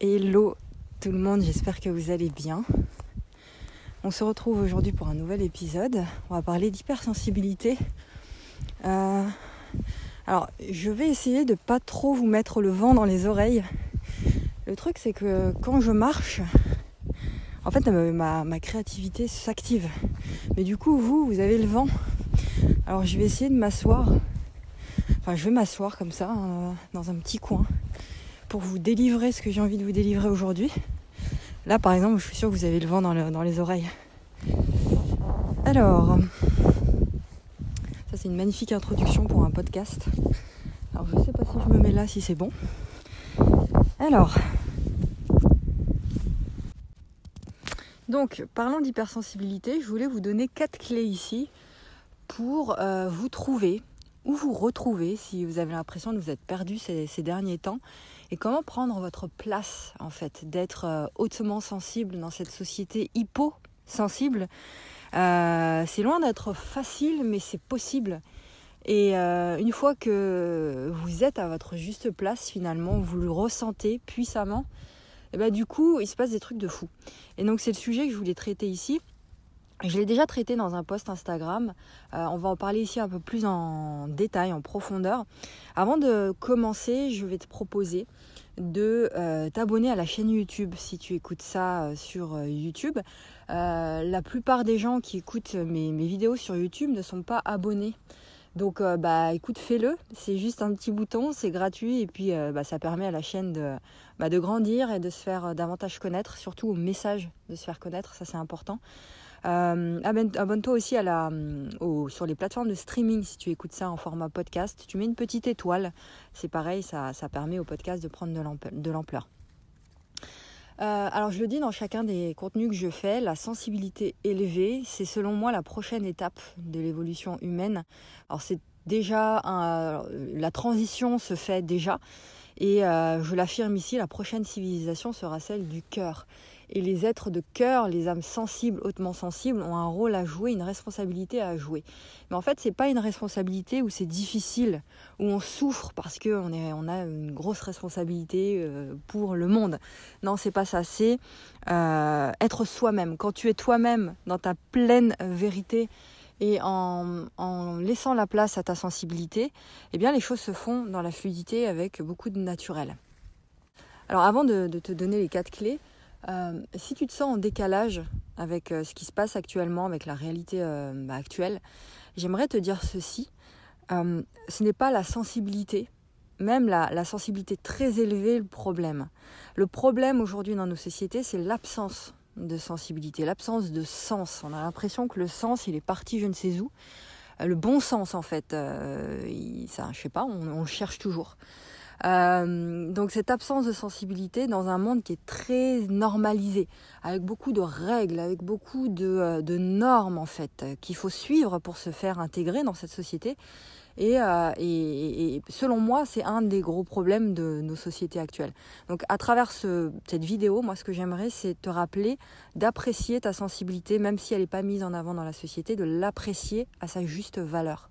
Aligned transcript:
Hello 0.00 0.54
tout 1.00 1.10
le 1.10 1.18
monde, 1.18 1.42
j'espère 1.42 1.80
que 1.80 1.88
vous 1.88 2.12
allez 2.12 2.30
bien. 2.30 2.62
On 4.04 4.12
se 4.12 4.22
retrouve 4.22 4.60
aujourd'hui 4.60 4.92
pour 4.92 5.08
un 5.08 5.14
nouvel 5.14 5.42
épisode. 5.42 6.04
On 6.30 6.34
va 6.34 6.42
parler 6.42 6.70
d'hypersensibilité. 6.70 7.76
Euh, 8.84 9.24
alors, 10.28 10.50
je 10.70 10.92
vais 10.92 11.08
essayer 11.08 11.44
de 11.44 11.54
pas 11.54 11.80
trop 11.80 12.14
vous 12.14 12.28
mettre 12.28 12.62
le 12.62 12.70
vent 12.70 12.94
dans 12.94 13.04
les 13.04 13.26
oreilles. 13.26 13.64
Le 14.68 14.76
truc, 14.76 14.98
c'est 14.98 15.12
que 15.12 15.52
quand 15.62 15.80
je 15.80 15.90
marche, 15.90 16.42
en 17.64 17.72
fait, 17.72 17.88
ma, 17.88 18.60
créativité 18.60 19.26
s'active. 19.26 19.88
Mais 20.56 20.62
du 20.62 20.76
coup, 20.76 20.96
vous, 20.96 21.26
vous 21.26 21.40
avez 21.40 21.58
le 21.58 21.66
vent. 21.66 21.88
Alors, 22.86 23.04
je 23.04 23.18
vais 23.18 23.24
essayer 23.24 23.50
de 23.50 23.56
m'asseoir. 23.56 24.12
Enfin, 25.18 25.34
je 25.34 25.44
vais 25.46 25.50
m'asseoir 25.50 25.98
comme 25.98 26.12
ça, 26.12 26.30
euh, 26.30 26.72
dans 26.92 27.10
un 27.10 27.16
petit 27.16 27.38
coin 27.38 27.66
pour 28.48 28.60
vous 28.60 28.78
délivrer 28.78 29.32
ce 29.32 29.42
que 29.42 29.50
j'ai 29.50 29.60
envie 29.60 29.76
de 29.76 29.84
vous 29.84 29.92
délivrer 29.92 30.28
aujourd'hui. 30.28 30.72
Là, 31.66 31.78
par 31.78 31.92
exemple, 31.92 32.18
je 32.18 32.26
suis 32.26 32.36
sûre 32.36 32.48
que 32.48 32.54
vous 32.54 32.64
avez 32.64 32.80
le 32.80 32.86
vent 32.86 33.02
dans, 33.02 33.42
les 33.42 33.60
oreilles. 33.60 33.88
Alors, 35.66 36.18
ça 38.10 38.16
c'est 38.16 38.28
une 38.28 38.36
magnifique 38.36 38.72
introduction 38.72 39.26
pour 39.26 39.44
un 39.44 39.50
podcast. 39.50 40.06
Alors, 40.94 41.06
je 41.08 41.16
ne 41.16 41.24
sais 41.24 41.32
pas 41.32 41.44
si 41.44 41.58
je 41.62 41.68
me 41.68 41.78
mets 41.78 41.92
là, 41.92 42.06
si 42.06 42.22
c'est 42.22 42.34
bon. 42.34 42.50
Alors, 43.98 44.34
donc, 48.08 48.46
parlant 48.54 48.80
d'hypersensibilité, 48.80 49.82
je 49.82 49.86
voulais 49.86 50.06
vous 50.06 50.20
donner 50.20 50.48
quatre 50.48 50.78
clés 50.78 51.04
ici 51.04 51.50
pour 52.28 52.78
euh, 52.78 53.10
vous 53.10 53.28
trouver 53.28 53.82
ou 54.28 54.34
vous 54.34 54.52
retrouver 54.52 55.16
si 55.16 55.44
vous 55.44 55.58
avez 55.58 55.72
l'impression 55.72 56.12
de 56.12 56.18
vous 56.18 56.30
être 56.30 56.44
perdu 56.46 56.78
ces 56.78 57.22
derniers 57.22 57.58
temps 57.58 57.80
et 58.30 58.36
comment 58.36 58.62
prendre 58.62 59.00
votre 59.00 59.26
place 59.26 59.94
en 60.00 60.10
fait, 60.10 60.48
d'être 60.48 60.84
euh, 60.84 61.06
hautement 61.16 61.60
sensible 61.60 62.20
dans 62.20 62.30
cette 62.30 62.50
société 62.50 63.10
hypo-sensible. 63.14 64.48
Euh, 65.14 65.84
c'est 65.86 66.02
loin 66.02 66.20
d'être 66.20 66.52
facile, 66.52 67.22
mais 67.24 67.38
c'est 67.38 67.60
possible. 67.60 68.20
Et 68.84 69.16
euh, 69.16 69.56
une 69.58 69.72
fois 69.72 69.94
que 69.94 70.92
vous 70.92 71.24
êtes 71.24 71.38
à 71.38 71.48
votre 71.48 71.76
juste 71.76 72.10
place, 72.10 72.50
finalement, 72.50 73.00
vous 73.00 73.16
le 73.16 73.30
ressentez 73.30 73.98
puissamment, 74.04 74.66
et 75.32 75.38
ben 75.38 75.50
du 75.50 75.66
coup, 75.66 76.00
il 76.00 76.06
se 76.06 76.16
passe 76.16 76.30
des 76.30 76.40
trucs 76.40 76.58
de 76.58 76.68
fou. 76.68 76.88
Et 77.38 77.44
donc, 77.44 77.60
c'est 77.60 77.72
le 77.72 77.76
sujet 77.76 78.06
que 78.06 78.12
je 78.12 78.18
voulais 78.18 78.34
traiter 78.34 78.68
ici. 78.68 79.00
Je 79.84 79.96
l'ai 79.96 80.06
déjà 80.06 80.26
traité 80.26 80.56
dans 80.56 80.74
un 80.74 80.82
post 80.82 81.08
Instagram. 81.08 81.72
Euh, 82.12 82.26
on 82.32 82.36
va 82.36 82.48
en 82.48 82.56
parler 82.56 82.80
ici 82.80 82.98
un 82.98 83.08
peu 83.08 83.20
plus 83.20 83.44
en 83.44 84.08
détail, 84.08 84.52
en 84.52 84.60
profondeur. 84.60 85.24
Avant 85.76 85.96
de 85.96 86.32
commencer, 86.40 87.12
je 87.12 87.24
vais 87.26 87.38
te 87.38 87.46
proposer 87.46 88.08
de 88.56 89.08
euh, 89.14 89.50
t'abonner 89.50 89.88
à 89.88 89.94
la 89.94 90.04
chaîne 90.04 90.30
YouTube 90.30 90.74
si 90.76 90.98
tu 90.98 91.14
écoutes 91.14 91.42
ça 91.42 91.84
euh, 91.84 91.94
sur 91.94 92.42
YouTube. 92.44 92.98
la 93.48 94.22
plupart 94.24 94.64
des 94.64 94.78
gens 94.78 94.98
qui 94.98 95.18
écoutent 95.18 95.54
mes, 95.54 95.92
vidéos 95.92 96.34
sur 96.34 96.56
YouTube 96.56 96.90
ne 96.90 97.02
sont 97.02 97.22
pas 97.22 97.40
abonnés. 97.44 97.94
Donc 98.56 98.82
bah 98.82 99.32
écoute, 99.32 99.58
fais-le. 99.58 99.96
C'est 100.12 100.38
juste 100.38 100.62
un 100.62 100.74
petit 100.74 100.90
bouton, 100.90 101.30
c'est 101.30 101.52
gratuit 101.52 102.00
et 102.00 102.08
puis 102.08 102.32
bah, 102.52 102.64
ça 102.64 102.80
permet 102.80 103.06
à 103.06 103.12
la 103.12 103.22
chaîne 103.22 103.52
de, 103.52 103.76
bah, 104.18 104.28
de 104.28 104.38
grandir 104.40 104.90
et 104.90 104.98
de 104.98 105.10
se 105.10 105.22
faire 105.22 105.54
davantage 105.54 106.00
connaître, 106.00 106.36
surtout 106.36 106.68
au 106.68 106.74
message 106.74 107.30
de 107.48 107.54
se 107.54 107.64
faire 107.64 107.78
connaître, 107.78 108.14
ça 108.14 108.24
c'est 108.24 108.36
important. 108.36 108.80
Euh, 109.44 110.00
abonne-toi 110.02 110.72
aussi 110.72 110.96
euh, 110.96 112.08
sur 112.08 112.26
les 112.26 112.34
plateformes 112.34 112.68
de 112.68 112.74
streaming 112.74 113.22
si 113.22 113.38
tu 113.38 113.50
écoutes 113.50 113.72
ça 113.72 113.90
en 113.90 113.96
format 113.96 114.28
podcast. 114.28 114.84
Tu 114.86 114.96
mets 114.96 115.04
une 115.04 115.14
petite 115.14 115.46
étoile. 115.46 115.92
C'est 116.32 116.48
pareil, 116.48 116.82
ça, 116.82 117.12
ça, 117.12 117.28
permet 117.28 117.58
au 117.58 117.64
podcast 117.64 118.02
de 118.02 118.08
prendre 118.08 118.32
de 118.32 118.90
l'ampleur. 118.90 119.28
Euh, 120.80 121.08
alors 121.12 121.32
je 121.32 121.40
le 121.40 121.48
dis 121.48 121.58
dans 121.58 121.72
chacun 121.72 122.04
des 122.04 122.34
contenus 122.36 122.68
que 122.68 122.74
je 122.74 122.88
fais, 122.88 123.20
la 123.20 123.34
sensibilité 123.34 124.14
élevée, 124.22 124.82
c'est 124.84 125.04
selon 125.04 125.32
moi 125.32 125.50
la 125.50 125.62
prochaine 125.62 126.04
étape 126.04 126.40
de 126.56 126.78
l'évolution 126.78 127.36
humaine. 127.40 127.82
Alors 128.28 128.42
c'est 128.42 128.60
déjà 128.86 129.42
la 129.42 130.50
transition 130.52 131.18
se 131.18 131.34
fait 131.34 131.62
déjà 131.62 131.98
et 132.58 132.80
je 132.80 133.34
l'affirme 133.34 133.76
ici, 133.76 133.96
la 133.96 134.06
prochaine 134.06 134.44
civilisation 134.44 135.12
sera 135.12 135.40
celle 135.40 135.68
du 135.68 135.82
cœur. 135.82 136.26
Et 136.70 136.80
les 136.80 137.06
êtres 137.06 137.30
de 137.30 137.42
cœur, 137.54 137.88
les 137.88 138.08
âmes 138.08 138.22
sensibles, 138.22 138.80
hautement 138.84 139.12
sensibles, 139.12 139.62
ont 139.62 139.76
un 139.76 139.86
rôle 139.86 140.14
à 140.14 140.24
jouer, 140.24 140.52
une 140.52 140.62
responsabilité 140.62 141.40
à 141.40 141.56
jouer. 141.56 141.82
Mais 142.30 142.36
en 142.36 142.42
fait, 142.42 142.60
c'est 142.60 142.72
pas 142.72 142.88
une 142.88 142.98
responsabilité 142.98 143.80
où 143.80 143.88
c'est 143.88 144.06
difficile, 144.06 144.82
où 145.18 145.24
on 145.24 145.40
souffre 145.40 145.92
parce 145.94 146.18
qu'on 146.18 146.52
on 146.52 146.88
a 146.88 147.04
une 147.04 147.32
grosse 147.32 147.60
responsabilité 147.60 148.58
euh, 148.58 148.94
pour 149.06 149.34
le 149.34 149.46
monde. 149.46 149.78
Non, 150.22 150.36
c'est 150.36 150.50
pas 150.50 150.66
ça. 150.66 150.84
C'est 150.84 151.18
euh, 151.70 152.32
être 152.40 152.66
soi-même. 152.66 153.16
Quand 153.16 153.32
tu 153.32 153.48
es 153.48 153.54
toi-même 153.54 154.14
dans 154.26 154.38
ta 154.38 154.54
pleine 154.72 155.16
vérité 155.20 155.88
et 156.40 156.58
en, 156.62 157.78
laissant 157.80 158.14
la 158.14 158.26
place 158.26 158.58
à 158.58 158.62
ta 158.62 158.74
sensibilité, 158.74 159.52
eh 159.92 159.98
bien 159.98 160.12
les 160.12 160.20
choses 160.20 160.40
se 160.40 160.52
font 160.52 160.84
dans 160.84 161.02
la 161.02 161.10
fluidité 161.10 161.66
avec 161.66 162.00
beaucoup 162.02 162.30
de 162.30 162.38
naturel. 162.38 162.96
Alors 164.08 164.22
avant 164.22 164.44
de, 164.44 164.68
de 164.68 164.78
te 164.78 164.92
donner 164.92 165.18
les 165.18 165.28
quatre 165.28 165.50
clés, 165.50 165.78
euh, 166.28 166.60
si 166.74 166.94
tu 166.94 167.06
te 167.06 167.12
sens 167.12 167.34
en 167.34 167.38
décalage 167.38 168.02
avec 168.36 168.72
euh, 168.72 168.82
ce 168.84 168.94
qui 168.94 169.04
se 169.04 169.12
passe 169.12 169.36
actuellement, 169.36 169.86
avec 169.86 170.04
la 170.04 170.14
réalité 170.14 170.58
euh, 170.60 170.92
bah, 170.94 171.14
actuelle, 171.14 171.60
j'aimerais 172.16 172.48
te 172.48 172.56
dire 172.56 172.82
ceci. 172.82 173.30
ce 173.90 174.62
n'est 174.62 174.72
pas 174.72 174.90
la 174.90 175.04
sensibilité, 175.04 175.88
même 176.40 176.68
la, 176.68 176.90
la, 176.92 177.04
sensibilité 177.04 177.56
très 177.56 178.00
élevée, 178.00 178.38
le 178.38 178.44
problème. 178.44 179.08
Le 179.54 179.66
problème 179.66 180.20
aujourd'hui 180.20 180.54
dans 180.54 180.66
nos 180.66 180.76
sociétés, 180.76 181.22
c'est 181.22 181.38
l'absence 181.38 182.14
de 182.38 182.56
sensibilité, 182.56 183.24
l'absence 183.24 183.70
de 183.70 183.82
sens. 183.82 184.42
On 184.44 184.52
a 184.52 184.62
l'impression 184.62 185.08
que 185.08 185.18
le 185.18 185.28
sens, 185.28 185.66
il 185.66 185.74
est 185.74 185.80
parti 185.80 186.20
je 186.20 186.26
ne 186.26 186.32
sais 186.32 186.60
où. 186.60 186.70
Le 187.40 187.54
bon 187.54 187.78
sens, 187.78 188.14
en 188.14 188.22
fait, 188.22 188.56
il, 189.26 189.68
ça, 189.68 189.90
je 189.92 190.00
sais 190.00 190.08
pas, 190.08 190.24
on, 190.24 190.60
le 190.60 190.66
cherche 190.66 190.98
toujours. 190.98 191.36
Euh, 192.04 192.92
donc 192.92 193.10
cette 193.10 193.30
absence 193.30 193.66
de 193.66 193.72
sensibilité 193.72 194.46
dans 194.46 194.68
un 194.68 194.78
monde 194.78 195.02
qui 195.02 195.14
est 195.14 195.26
très 195.26 195.80
normalisé, 195.88 196.68
avec 197.02 197.22
beaucoup 197.22 197.52
de 197.52 197.60
règles, 197.60 198.20
avec 198.20 198.42
beaucoup 198.42 198.86
euh, 199.00 199.42
de 199.42 199.58
normes 199.58 200.18
en 200.18 200.26
fait, 200.26 200.64
qu'il 200.80 200.94
faut 200.94 201.08
suivre 201.08 201.58
pour 201.58 201.76
se 201.76 201.90
faire 201.90 202.20
intégrer 202.20 202.62
dans 202.62 202.74
cette 202.74 202.90
société. 202.90 203.36
Et, 204.00 204.20
euh, 204.20 204.52
et, 204.58 205.42
selon 205.48 205.80
moi, 205.80 206.06
c'est 206.06 206.22
un 206.22 206.40
des 206.40 206.60
gros 206.60 206.84
problèmes 206.84 207.34
de 207.34 207.60
nos 207.62 207.74
sociétés 207.74 208.20
actuelles. 208.20 208.52
Donc 208.88 209.02
à 209.08 209.18
travers 209.18 209.50
ce, 209.50 209.90
cette 210.06 210.24
vidéo, 210.24 210.62
moi 210.62 210.76
ce 210.76 210.84
que 210.84 210.92
j'aimerais, 210.92 211.30
c'est 211.30 211.60
te 211.60 211.68
rappeler 211.68 212.16
d'apprécier 212.54 213.20
ta 213.20 213.32
sensibilité, 213.32 213.98
même 213.98 214.16
si 214.16 214.34
elle 214.34 214.40
n'est 214.42 214.46
pas 214.46 214.62
mise 214.62 214.84
en 214.84 214.94
avant 214.94 215.14
dans 215.14 215.24
la 215.24 215.32
société, 215.32 215.74
de 215.74 215.82
l'apprécier 215.82 216.68
à 216.80 216.86
sa 216.86 217.04
juste 217.04 217.40
valeur. 217.40 217.90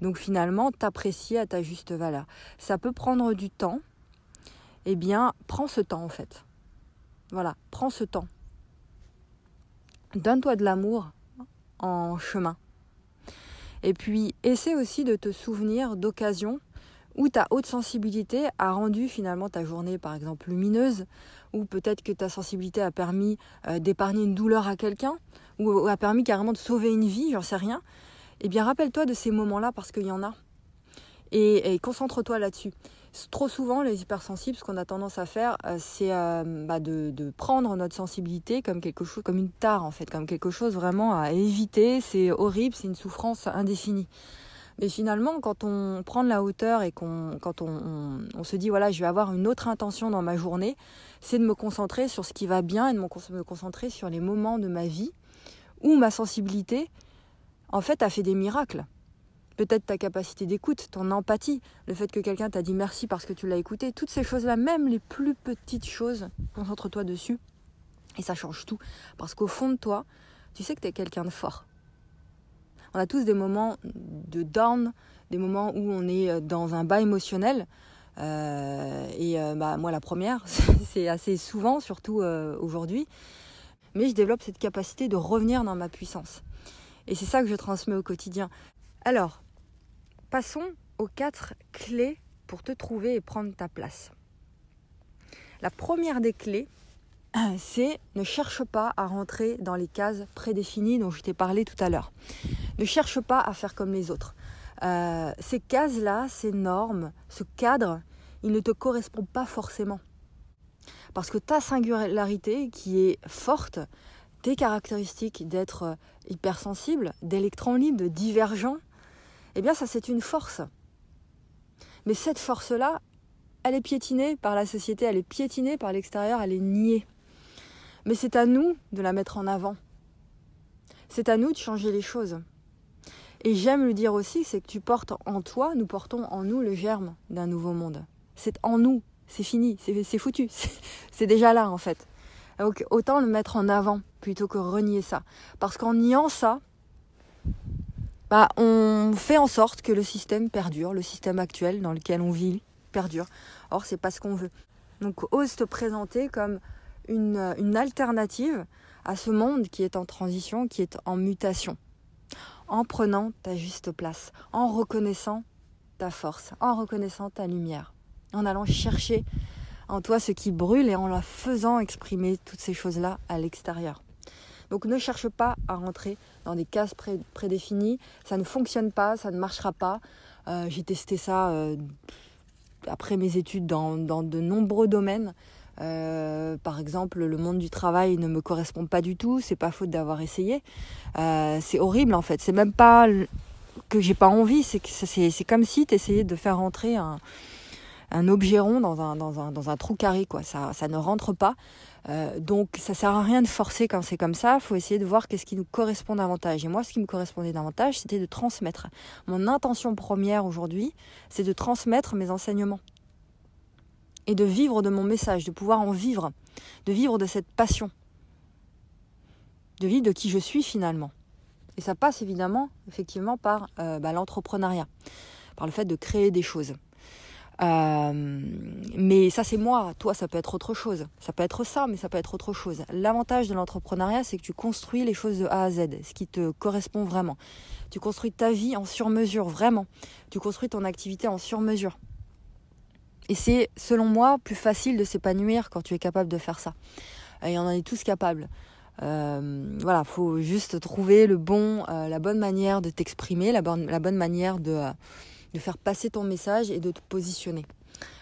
Donc 0.00 0.16
finalement, 0.16 0.70
t'apprécier 0.70 1.40
à 1.40 1.46
ta 1.46 1.62
juste 1.62 1.90
valeur. 1.90 2.26
Ça 2.56 2.78
peut 2.78 2.92
prendre 2.92 3.34
du 3.34 3.50
temps. 3.50 3.80
Eh 4.86 4.94
bien, 4.94 5.32
prends 5.48 5.66
ce 5.66 5.80
temps 5.80 6.04
en 6.04 6.08
fait. 6.08 6.44
Voilà, 7.32 7.56
prends 7.72 7.90
ce 7.90 8.04
temps. 8.04 8.28
Donne-toi 10.14 10.54
de 10.54 10.62
l'amour 10.62 11.10
en 11.80 12.16
chemin. 12.16 12.56
Et 13.84 13.94
puis, 13.94 14.34
essaie 14.42 14.74
aussi 14.74 15.04
de 15.04 15.14
te 15.14 15.30
souvenir 15.30 15.94
d'occasions 15.96 16.58
où 17.14 17.28
ta 17.28 17.46
haute 17.50 17.66
sensibilité 17.66 18.48
a 18.58 18.72
rendu 18.72 19.06
finalement 19.08 19.48
ta 19.48 19.64
journée, 19.64 19.98
par 19.98 20.14
exemple, 20.14 20.48
lumineuse, 20.50 21.04
ou 21.52 21.64
peut-être 21.64 22.02
que 22.02 22.10
ta 22.10 22.28
sensibilité 22.28 22.82
a 22.82 22.90
permis 22.90 23.38
euh, 23.68 23.78
d'épargner 23.78 24.24
une 24.24 24.34
douleur 24.34 24.66
à 24.66 24.74
quelqu'un, 24.74 25.16
ou 25.60 25.86
a 25.86 25.96
permis 25.96 26.24
carrément 26.24 26.52
de 26.52 26.58
sauver 26.58 26.92
une 26.92 27.06
vie, 27.06 27.30
j'en 27.30 27.42
sais 27.42 27.54
rien 27.54 27.80
eh 28.40 28.48
bien 28.48 28.64
rappelle-toi 28.64 29.06
de 29.06 29.14
ces 29.14 29.30
moments-là 29.30 29.72
parce 29.72 29.92
qu'il 29.92 30.06
y 30.06 30.10
en 30.10 30.22
a. 30.22 30.34
Et, 31.32 31.78
concentre-toi 31.80 32.38
là-dessus. 32.38 32.70
Trop 33.30 33.48
souvent, 33.48 33.82
les 33.82 34.02
hypersensibles, 34.02 34.56
ce 34.56 34.64
qu'on 34.64 34.76
a 34.76 34.84
tendance 34.84 35.18
à 35.18 35.26
faire, 35.26 35.56
euh, 35.66 35.76
c'est 35.78 36.12
euh, 36.12 36.42
bah, 36.66 36.80
de, 36.80 37.32
prendre 37.36 37.76
notre 37.76 37.94
sensibilité 37.94 38.60
comme 38.60 38.80
quelque 38.80 39.04
chose, 39.04 39.22
comme 39.22 39.38
une 39.38 39.50
tare 39.50 39.84
en 39.84 39.92
fait, 39.92 40.10
comme 40.10 40.26
quelque 40.26 40.50
chose 40.50 40.74
vraiment 40.74 41.18
à 41.18 41.30
éviter. 41.30 42.00
C'est 42.00 42.32
horrible, 42.32 42.74
c'est 42.74 42.88
une 42.88 42.96
souffrance 42.96 43.46
indéfinie. 43.46 44.08
Mais 44.80 44.88
finalement, 44.88 45.38
quand 45.40 45.62
on 45.62 46.02
prend 46.04 46.24
de 46.24 46.28
la 46.28 46.42
hauteur 46.42 46.82
et 46.82 46.90
qu'on, 46.90 47.38
quand 47.40 47.62
on, 47.62 48.18
on, 48.34 48.42
se 48.42 48.56
dit 48.56 48.68
voilà, 48.68 48.90
je 48.90 48.98
vais 48.98 49.06
avoir 49.06 49.32
une 49.32 49.46
autre 49.46 49.68
intention 49.68 50.10
dans 50.10 50.22
ma 50.22 50.36
journée, 50.36 50.76
c'est 51.20 51.38
de 51.38 51.46
me 51.46 51.54
concentrer 51.54 52.08
sur 52.08 52.24
ce 52.24 52.32
qui 52.32 52.48
va 52.48 52.62
bien 52.62 52.88
et 52.88 52.94
de 52.94 52.98
me 52.98 53.42
concentrer 53.44 53.90
sur 53.90 54.10
les 54.10 54.18
moments 54.18 54.58
de 54.58 54.66
ma 54.66 54.88
vie 54.88 55.12
où 55.82 55.94
ma 55.94 56.10
sensibilité 56.10 56.90
en 57.74 57.80
fait, 57.80 58.02
as 58.02 58.10
fait 58.10 58.22
des 58.22 58.36
miracles. 58.36 58.84
Peut-être 59.56 59.86
ta 59.86 59.98
capacité 59.98 60.46
d'écoute, 60.46 60.88
ton 60.90 61.10
empathie, 61.10 61.60
le 61.86 61.94
fait 61.94 62.10
que 62.10 62.20
quelqu'un 62.20 62.50
t'a 62.50 62.62
dit 62.62 62.74
merci 62.74 63.06
parce 63.06 63.24
que 63.24 63.32
tu 63.32 63.46
l'as 63.46 63.56
écouté, 63.56 63.92
toutes 63.92 64.10
ces 64.10 64.24
choses-là, 64.24 64.56
même 64.56 64.88
les 64.88 64.98
plus 64.98 65.34
petites 65.34 65.86
choses, 65.86 66.28
concentre-toi 66.54 67.04
dessus 67.04 67.38
et 68.18 68.22
ça 68.22 68.34
change 68.34 68.66
tout. 68.66 68.78
Parce 69.16 69.34
qu'au 69.34 69.46
fond 69.46 69.70
de 69.70 69.76
toi, 69.76 70.04
tu 70.54 70.62
sais 70.62 70.74
que 70.74 70.80
tu 70.80 70.88
es 70.88 70.92
quelqu'un 70.92 71.24
de 71.24 71.30
fort. 71.30 71.66
On 72.94 72.98
a 72.98 73.06
tous 73.06 73.24
des 73.24 73.34
moments 73.34 73.76
de 73.84 74.42
down, 74.42 74.92
des 75.30 75.38
moments 75.38 75.70
où 75.70 75.90
on 75.90 76.06
est 76.06 76.40
dans 76.40 76.74
un 76.74 76.84
bas 76.84 77.00
émotionnel. 77.00 77.66
et 78.18 79.36
bah, 79.56 79.76
moi, 79.76 79.90
la 79.90 80.00
première, 80.00 80.44
c'est 80.86 81.08
assez 81.08 81.36
souvent, 81.36 81.80
surtout 81.80 82.22
aujourd'hui. 82.60 83.06
Mais 83.94 84.08
je 84.08 84.14
développe 84.14 84.42
cette 84.42 84.58
capacité 84.58 85.08
de 85.08 85.16
revenir 85.16 85.64
dans 85.64 85.76
ma 85.76 85.88
puissance. 85.88 86.42
Et 87.06 87.14
c'est 87.14 87.26
ça 87.26 87.42
que 87.42 87.48
je 87.48 87.54
transmets 87.54 87.96
au 87.96 88.02
quotidien. 88.02 88.48
Alors, 89.04 89.42
passons 90.34 90.72
aux 90.98 91.06
quatre 91.06 91.54
clés 91.70 92.18
pour 92.48 92.64
te 92.64 92.72
trouver 92.72 93.14
et 93.14 93.20
prendre 93.20 93.54
ta 93.54 93.68
place. 93.68 94.10
La 95.62 95.70
première 95.70 96.20
des 96.20 96.32
clés, 96.32 96.66
c'est 97.56 98.00
ne 98.16 98.24
cherche 98.24 98.64
pas 98.64 98.92
à 98.96 99.06
rentrer 99.06 99.56
dans 99.58 99.76
les 99.76 99.86
cases 99.86 100.24
prédéfinies 100.34 100.98
dont 100.98 101.12
je 101.12 101.22
t'ai 101.22 101.34
parlé 101.34 101.64
tout 101.64 101.76
à 101.78 101.88
l'heure. 101.88 102.10
Ne 102.80 102.84
cherche 102.84 103.20
pas 103.20 103.38
à 103.38 103.52
faire 103.52 103.76
comme 103.76 103.92
les 103.92 104.10
autres. 104.10 104.34
Euh, 104.82 105.30
ces 105.38 105.60
cases-là, 105.60 106.26
ces 106.28 106.50
normes, 106.50 107.12
ce 107.28 107.44
cadre, 107.56 108.00
il 108.42 108.50
ne 108.50 108.58
te 108.58 108.72
correspond 108.72 109.24
pas 109.24 109.46
forcément. 109.46 110.00
Parce 111.14 111.30
que 111.30 111.38
ta 111.38 111.60
singularité 111.60 112.70
qui 112.70 112.98
est 112.98 113.20
forte, 113.28 113.78
tes 114.42 114.56
caractéristiques 114.56 115.46
d'être 115.46 115.96
hypersensible, 116.28 117.12
d'électron 117.22 117.76
libre, 117.76 117.98
de 117.98 118.08
divergent, 118.08 118.78
eh 119.54 119.62
bien 119.62 119.74
ça 119.74 119.86
c'est 119.86 120.08
une 120.08 120.20
force. 120.20 120.60
Mais 122.06 122.14
cette 122.14 122.38
force-là, 122.38 123.00
elle 123.62 123.74
est 123.74 123.80
piétinée 123.80 124.36
par 124.36 124.54
la 124.54 124.66
société, 124.66 125.06
elle 125.06 125.16
est 125.16 125.22
piétinée 125.22 125.78
par 125.78 125.92
l'extérieur, 125.92 126.42
elle 126.42 126.52
est 126.52 126.60
niée. 126.60 127.06
Mais 128.04 128.14
c'est 128.14 128.36
à 128.36 128.44
nous 128.44 128.76
de 128.92 129.00
la 129.00 129.12
mettre 129.12 129.38
en 129.38 129.46
avant. 129.46 129.76
C'est 131.08 131.28
à 131.28 131.36
nous 131.36 131.52
de 131.52 131.56
changer 131.56 131.90
les 131.90 132.02
choses. 132.02 132.40
Et 133.42 133.54
j'aime 133.54 133.86
le 133.86 133.94
dire 133.94 134.12
aussi, 134.12 134.44
c'est 134.44 134.60
que 134.60 134.66
tu 134.66 134.80
portes 134.80 135.12
en 135.26 135.42
toi, 135.42 135.74
nous 135.74 135.86
portons 135.86 136.24
en 136.24 136.44
nous 136.44 136.60
le 136.60 136.74
germe 136.74 137.14
d'un 137.30 137.46
nouveau 137.46 137.72
monde. 137.72 138.04
C'est 138.36 138.58
en 138.62 138.78
nous, 138.78 139.02
c'est 139.26 139.42
fini, 139.42 139.78
c'est 139.78 140.18
foutu, 140.18 140.48
c'est 141.12 141.26
déjà 141.26 141.52
là 141.52 141.70
en 141.70 141.78
fait. 141.78 142.06
Donc 142.58 142.84
autant 142.90 143.20
le 143.20 143.26
mettre 143.26 143.56
en 143.56 143.68
avant 143.68 144.00
plutôt 144.20 144.48
que 144.48 144.58
renier 144.58 145.02
ça. 145.02 145.22
Parce 145.58 145.76
qu'en 145.76 145.94
niant 145.94 146.28
ça, 146.28 146.60
bah, 148.34 148.48
on 148.56 149.12
fait 149.14 149.38
en 149.38 149.46
sorte 149.46 149.80
que 149.80 149.92
le 149.92 150.02
système 150.02 150.50
perdure, 150.50 150.92
le 150.92 151.02
système 151.02 151.38
actuel 151.38 151.80
dans 151.80 151.92
lequel 151.92 152.20
on 152.20 152.32
vit 152.32 152.62
perdure. 152.90 153.26
Or, 153.70 153.84
c'est 153.84 153.96
pas 153.96 154.10
ce 154.10 154.18
qu'on 154.18 154.34
veut. 154.34 154.50
Donc, 155.00 155.32
ose 155.32 155.54
te 155.54 155.62
présenter 155.62 156.28
comme 156.28 156.58
une, 157.06 157.54
une 157.58 157.76
alternative 157.76 158.66
à 159.04 159.14
ce 159.14 159.30
monde 159.30 159.68
qui 159.68 159.84
est 159.84 159.94
en 159.94 160.04
transition, 160.04 160.66
qui 160.66 160.82
est 160.82 160.98
en 161.04 161.14
mutation, 161.14 161.76
en 162.66 162.82
prenant 162.82 163.30
ta 163.44 163.54
juste 163.54 163.92
place, 163.92 164.32
en 164.50 164.66
reconnaissant 164.66 165.44
ta 165.98 166.10
force, 166.10 166.54
en 166.58 166.74
reconnaissant 166.74 167.30
ta 167.30 167.46
lumière, 167.46 167.94
en 168.32 168.46
allant 168.46 168.64
chercher 168.64 169.24
en 169.86 170.00
toi 170.00 170.18
ce 170.18 170.32
qui 170.32 170.50
brûle 170.50 170.88
et 170.88 170.96
en 170.96 171.06
la 171.06 171.22
faisant 171.22 171.78
exprimer 171.78 172.36
toutes 172.44 172.60
ces 172.60 172.74
choses-là 172.74 173.20
à 173.28 173.38
l'extérieur. 173.38 174.03
Donc 174.74 174.86
ne 174.86 174.98
cherche 174.98 175.28
pas 175.28 175.54
à 175.68 175.76
rentrer 175.76 176.18
dans 176.44 176.56
des 176.56 176.64
cases 176.64 176.96
prédéfinies, 177.32 178.00
ça 178.24 178.36
ne 178.36 178.42
fonctionne 178.42 178.90
pas, 178.90 179.16
ça 179.16 179.30
ne 179.30 179.38
marchera 179.38 179.70
pas. 179.70 180.00
Euh, 180.48 180.66
j'ai 180.68 180.82
testé 180.82 181.16
ça 181.16 181.50
euh, 181.50 181.76
après 182.88 183.16
mes 183.16 183.36
études 183.36 183.66
dans, 183.66 183.94
de 183.96 184.40
nombreux 184.40 184.88
domaines. 184.88 185.32
Euh, 185.80 186.56
par 186.60 186.80
exemple, 186.80 187.24
le 187.24 187.36
monde 187.36 187.58
du 187.58 187.70
travail 187.70 188.16
ne 188.16 188.26
me 188.26 188.40
correspond 188.40 188.86
pas 188.86 189.00
du 189.00 189.14
tout. 189.14 189.38
C'est 189.40 189.54
pas 189.54 189.70
faute 189.70 189.90
d'avoir 189.90 190.20
essayé. 190.20 190.60
c'est 191.14 191.78
horrible 191.78 192.12
en 192.12 192.22
fait. 192.22 192.40
C'est 192.40 192.50
même 192.50 192.72
pas 192.72 193.06
que 193.88 194.00
j'ai 194.00 194.14
pas 194.14 194.28
envie. 194.28 194.64
C'est 194.64 195.44
comme 195.44 195.62
si 195.62 195.86
tu 195.86 195.94
essayais 195.94 196.24
de 196.24 196.34
faire 196.34 196.56
rentrer 196.56 196.96
un, 196.96 197.20
un 198.10 198.28
objet 198.28 198.58
rond 198.58 198.80
dans 198.80 199.00
un, 199.70 199.76
trou 199.76 199.94
carré. 199.94 200.26
Quoi. 200.26 200.42
Ça, 200.42 200.72
ça 200.72 200.88
ne 200.88 200.96
rentre 200.96 201.32
pas. 201.32 201.54
Euh, 202.08 202.38
donc 202.38 202.68
ça 202.78 202.92
sert 202.92 203.10
à 203.10 203.22
rien 203.22 203.40
de 203.40 203.46
forcer 203.46 203.88
quand 203.88 204.02
c'est 204.02 204.16
comme 204.16 204.34
ça. 204.34 204.56
Il 204.56 204.60
faut 204.60 204.74
essayer 204.74 204.98
de 204.98 205.06
voir 205.06 205.26
qu'est-ce 205.28 205.46
qui 205.46 205.56
nous 205.56 205.64
correspond 205.64 206.16
davantage. 206.16 206.64
Et 206.64 206.68
moi, 206.68 206.84
ce 206.84 206.92
qui 206.92 207.00
me 207.00 207.06
correspondait 207.06 207.52
davantage, 207.52 207.98
c'était 208.00 208.18
de 208.18 208.26
transmettre. 208.26 208.88
Mon 209.26 209.48
intention 209.48 209.94
première 209.94 210.44
aujourd'hui, 210.44 210.92
c'est 211.30 211.44
de 211.44 211.52
transmettre 211.52 212.14
mes 212.14 212.30
enseignements 212.30 212.80
et 214.26 214.34
de 214.34 214.44
vivre 214.44 214.82
de 214.82 214.90
mon 214.90 215.04
message, 215.04 215.44
de 215.44 215.50
pouvoir 215.50 215.80
en 215.80 215.90
vivre, 215.90 216.32
de 216.86 216.92
vivre 216.92 217.18
de 217.18 217.26
cette 217.26 217.46
passion, 217.46 217.90
de 219.80 219.86
vivre 219.86 220.02
de 220.02 220.12
qui 220.12 220.30
je 220.30 220.38
suis 220.38 220.62
finalement. 220.62 221.10
Et 221.76 221.80
ça 221.80 221.94
passe 221.94 222.22
évidemment, 222.22 222.70
effectivement, 222.88 223.36
par 223.36 223.68
euh, 223.78 223.98
bah, 223.98 224.12
l'entrepreneuriat, 224.12 224.86
par 225.56 225.66
le 225.66 225.72
fait 225.72 225.84
de 225.84 225.96
créer 225.96 226.30
des 226.30 226.42
choses. 226.42 226.74
Euh, 227.62 228.40
mais 228.96 229.30
ça, 229.30 229.44
c'est 229.44 229.56
moi. 229.56 229.92
Toi, 229.98 230.14
ça 230.14 230.28
peut 230.28 230.38
être 230.38 230.54
autre 230.54 230.74
chose. 230.74 231.06
Ça 231.20 231.32
peut 231.32 231.42
être 231.42 231.64
ça, 231.64 231.86
mais 231.86 231.96
ça 231.96 232.08
peut 232.08 232.18
être 232.18 232.34
autre 232.34 232.52
chose. 232.52 232.84
L'avantage 232.92 233.48
de 233.48 233.54
l'entrepreneuriat, 233.54 234.24
c'est 234.24 234.36
que 234.36 234.42
tu 234.42 234.52
construis 234.52 235.04
les 235.04 235.14
choses 235.14 235.38
de 235.38 235.46
A 235.46 235.64
à 235.64 235.70
Z, 235.70 235.88
ce 236.02 236.14
qui 236.14 236.26
te 236.26 236.50
correspond 236.52 237.04
vraiment. 237.04 237.36
Tu 237.90 238.00
construis 238.00 238.32
ta 238.32 238.50
vie 238.50 238.76
en 238.76 238.84
sur-mesure, 238.84 239.48
vraiment. 239.48 239.86
Tu 240.30 240.40
construis 240.40 240.68
ton 240.68 240.84
activité 240.84 241.28
en 241.28 241.38
sur-mesure. 241.38 241.98
Et 243.28 243.34
c'est, 243.34 243.70
selon 243.76 244.04
moi, 244.04 244.38
plus 244.42 244.56
facile 244.56 244.96
de 244.96 245.04
s'épanouir 245.04 245.70
quand 245.70 245.82
tu 245.82 245.94
es 245.94 245.98
capable 245.98 246.28
de 246.28 246.38
faire 246.38 246.58
ça. 246.58 246.74
Et 247.44 247.58
on 247.58 247.62
en 247.62 247.70
est 247.70 247.86
tous 247.86 248.02
capables. 248.02 248.48
Euh, 249.02 249.76
voilà, 249.78 250.04
faut 250.04 250.40
juste 250.40 250.78
trouver 250.78 251.26
le 251.26 251.36
bon, 251.36 251.84
euh, 251.88 252.08
la 252.08 252.18
bonne 252.18 252.38
manière 252.38 252.80
de 252.80 252.90
t'exprimer, 252.90 253.50
la 253.50 253.60
la 253.60 253.98
bonne 253.98 254.16
manière 254.16 254.58
de 254.58 254.92
de 255.54 255.58
faire 255.58 255.78
passer 255.78 256.10
ton 256.10 256.24
message 256.24 256.70
et 256.70 256.80
de 256.80 256.90
te 256.90 257.00
positionner. 257.08 257.64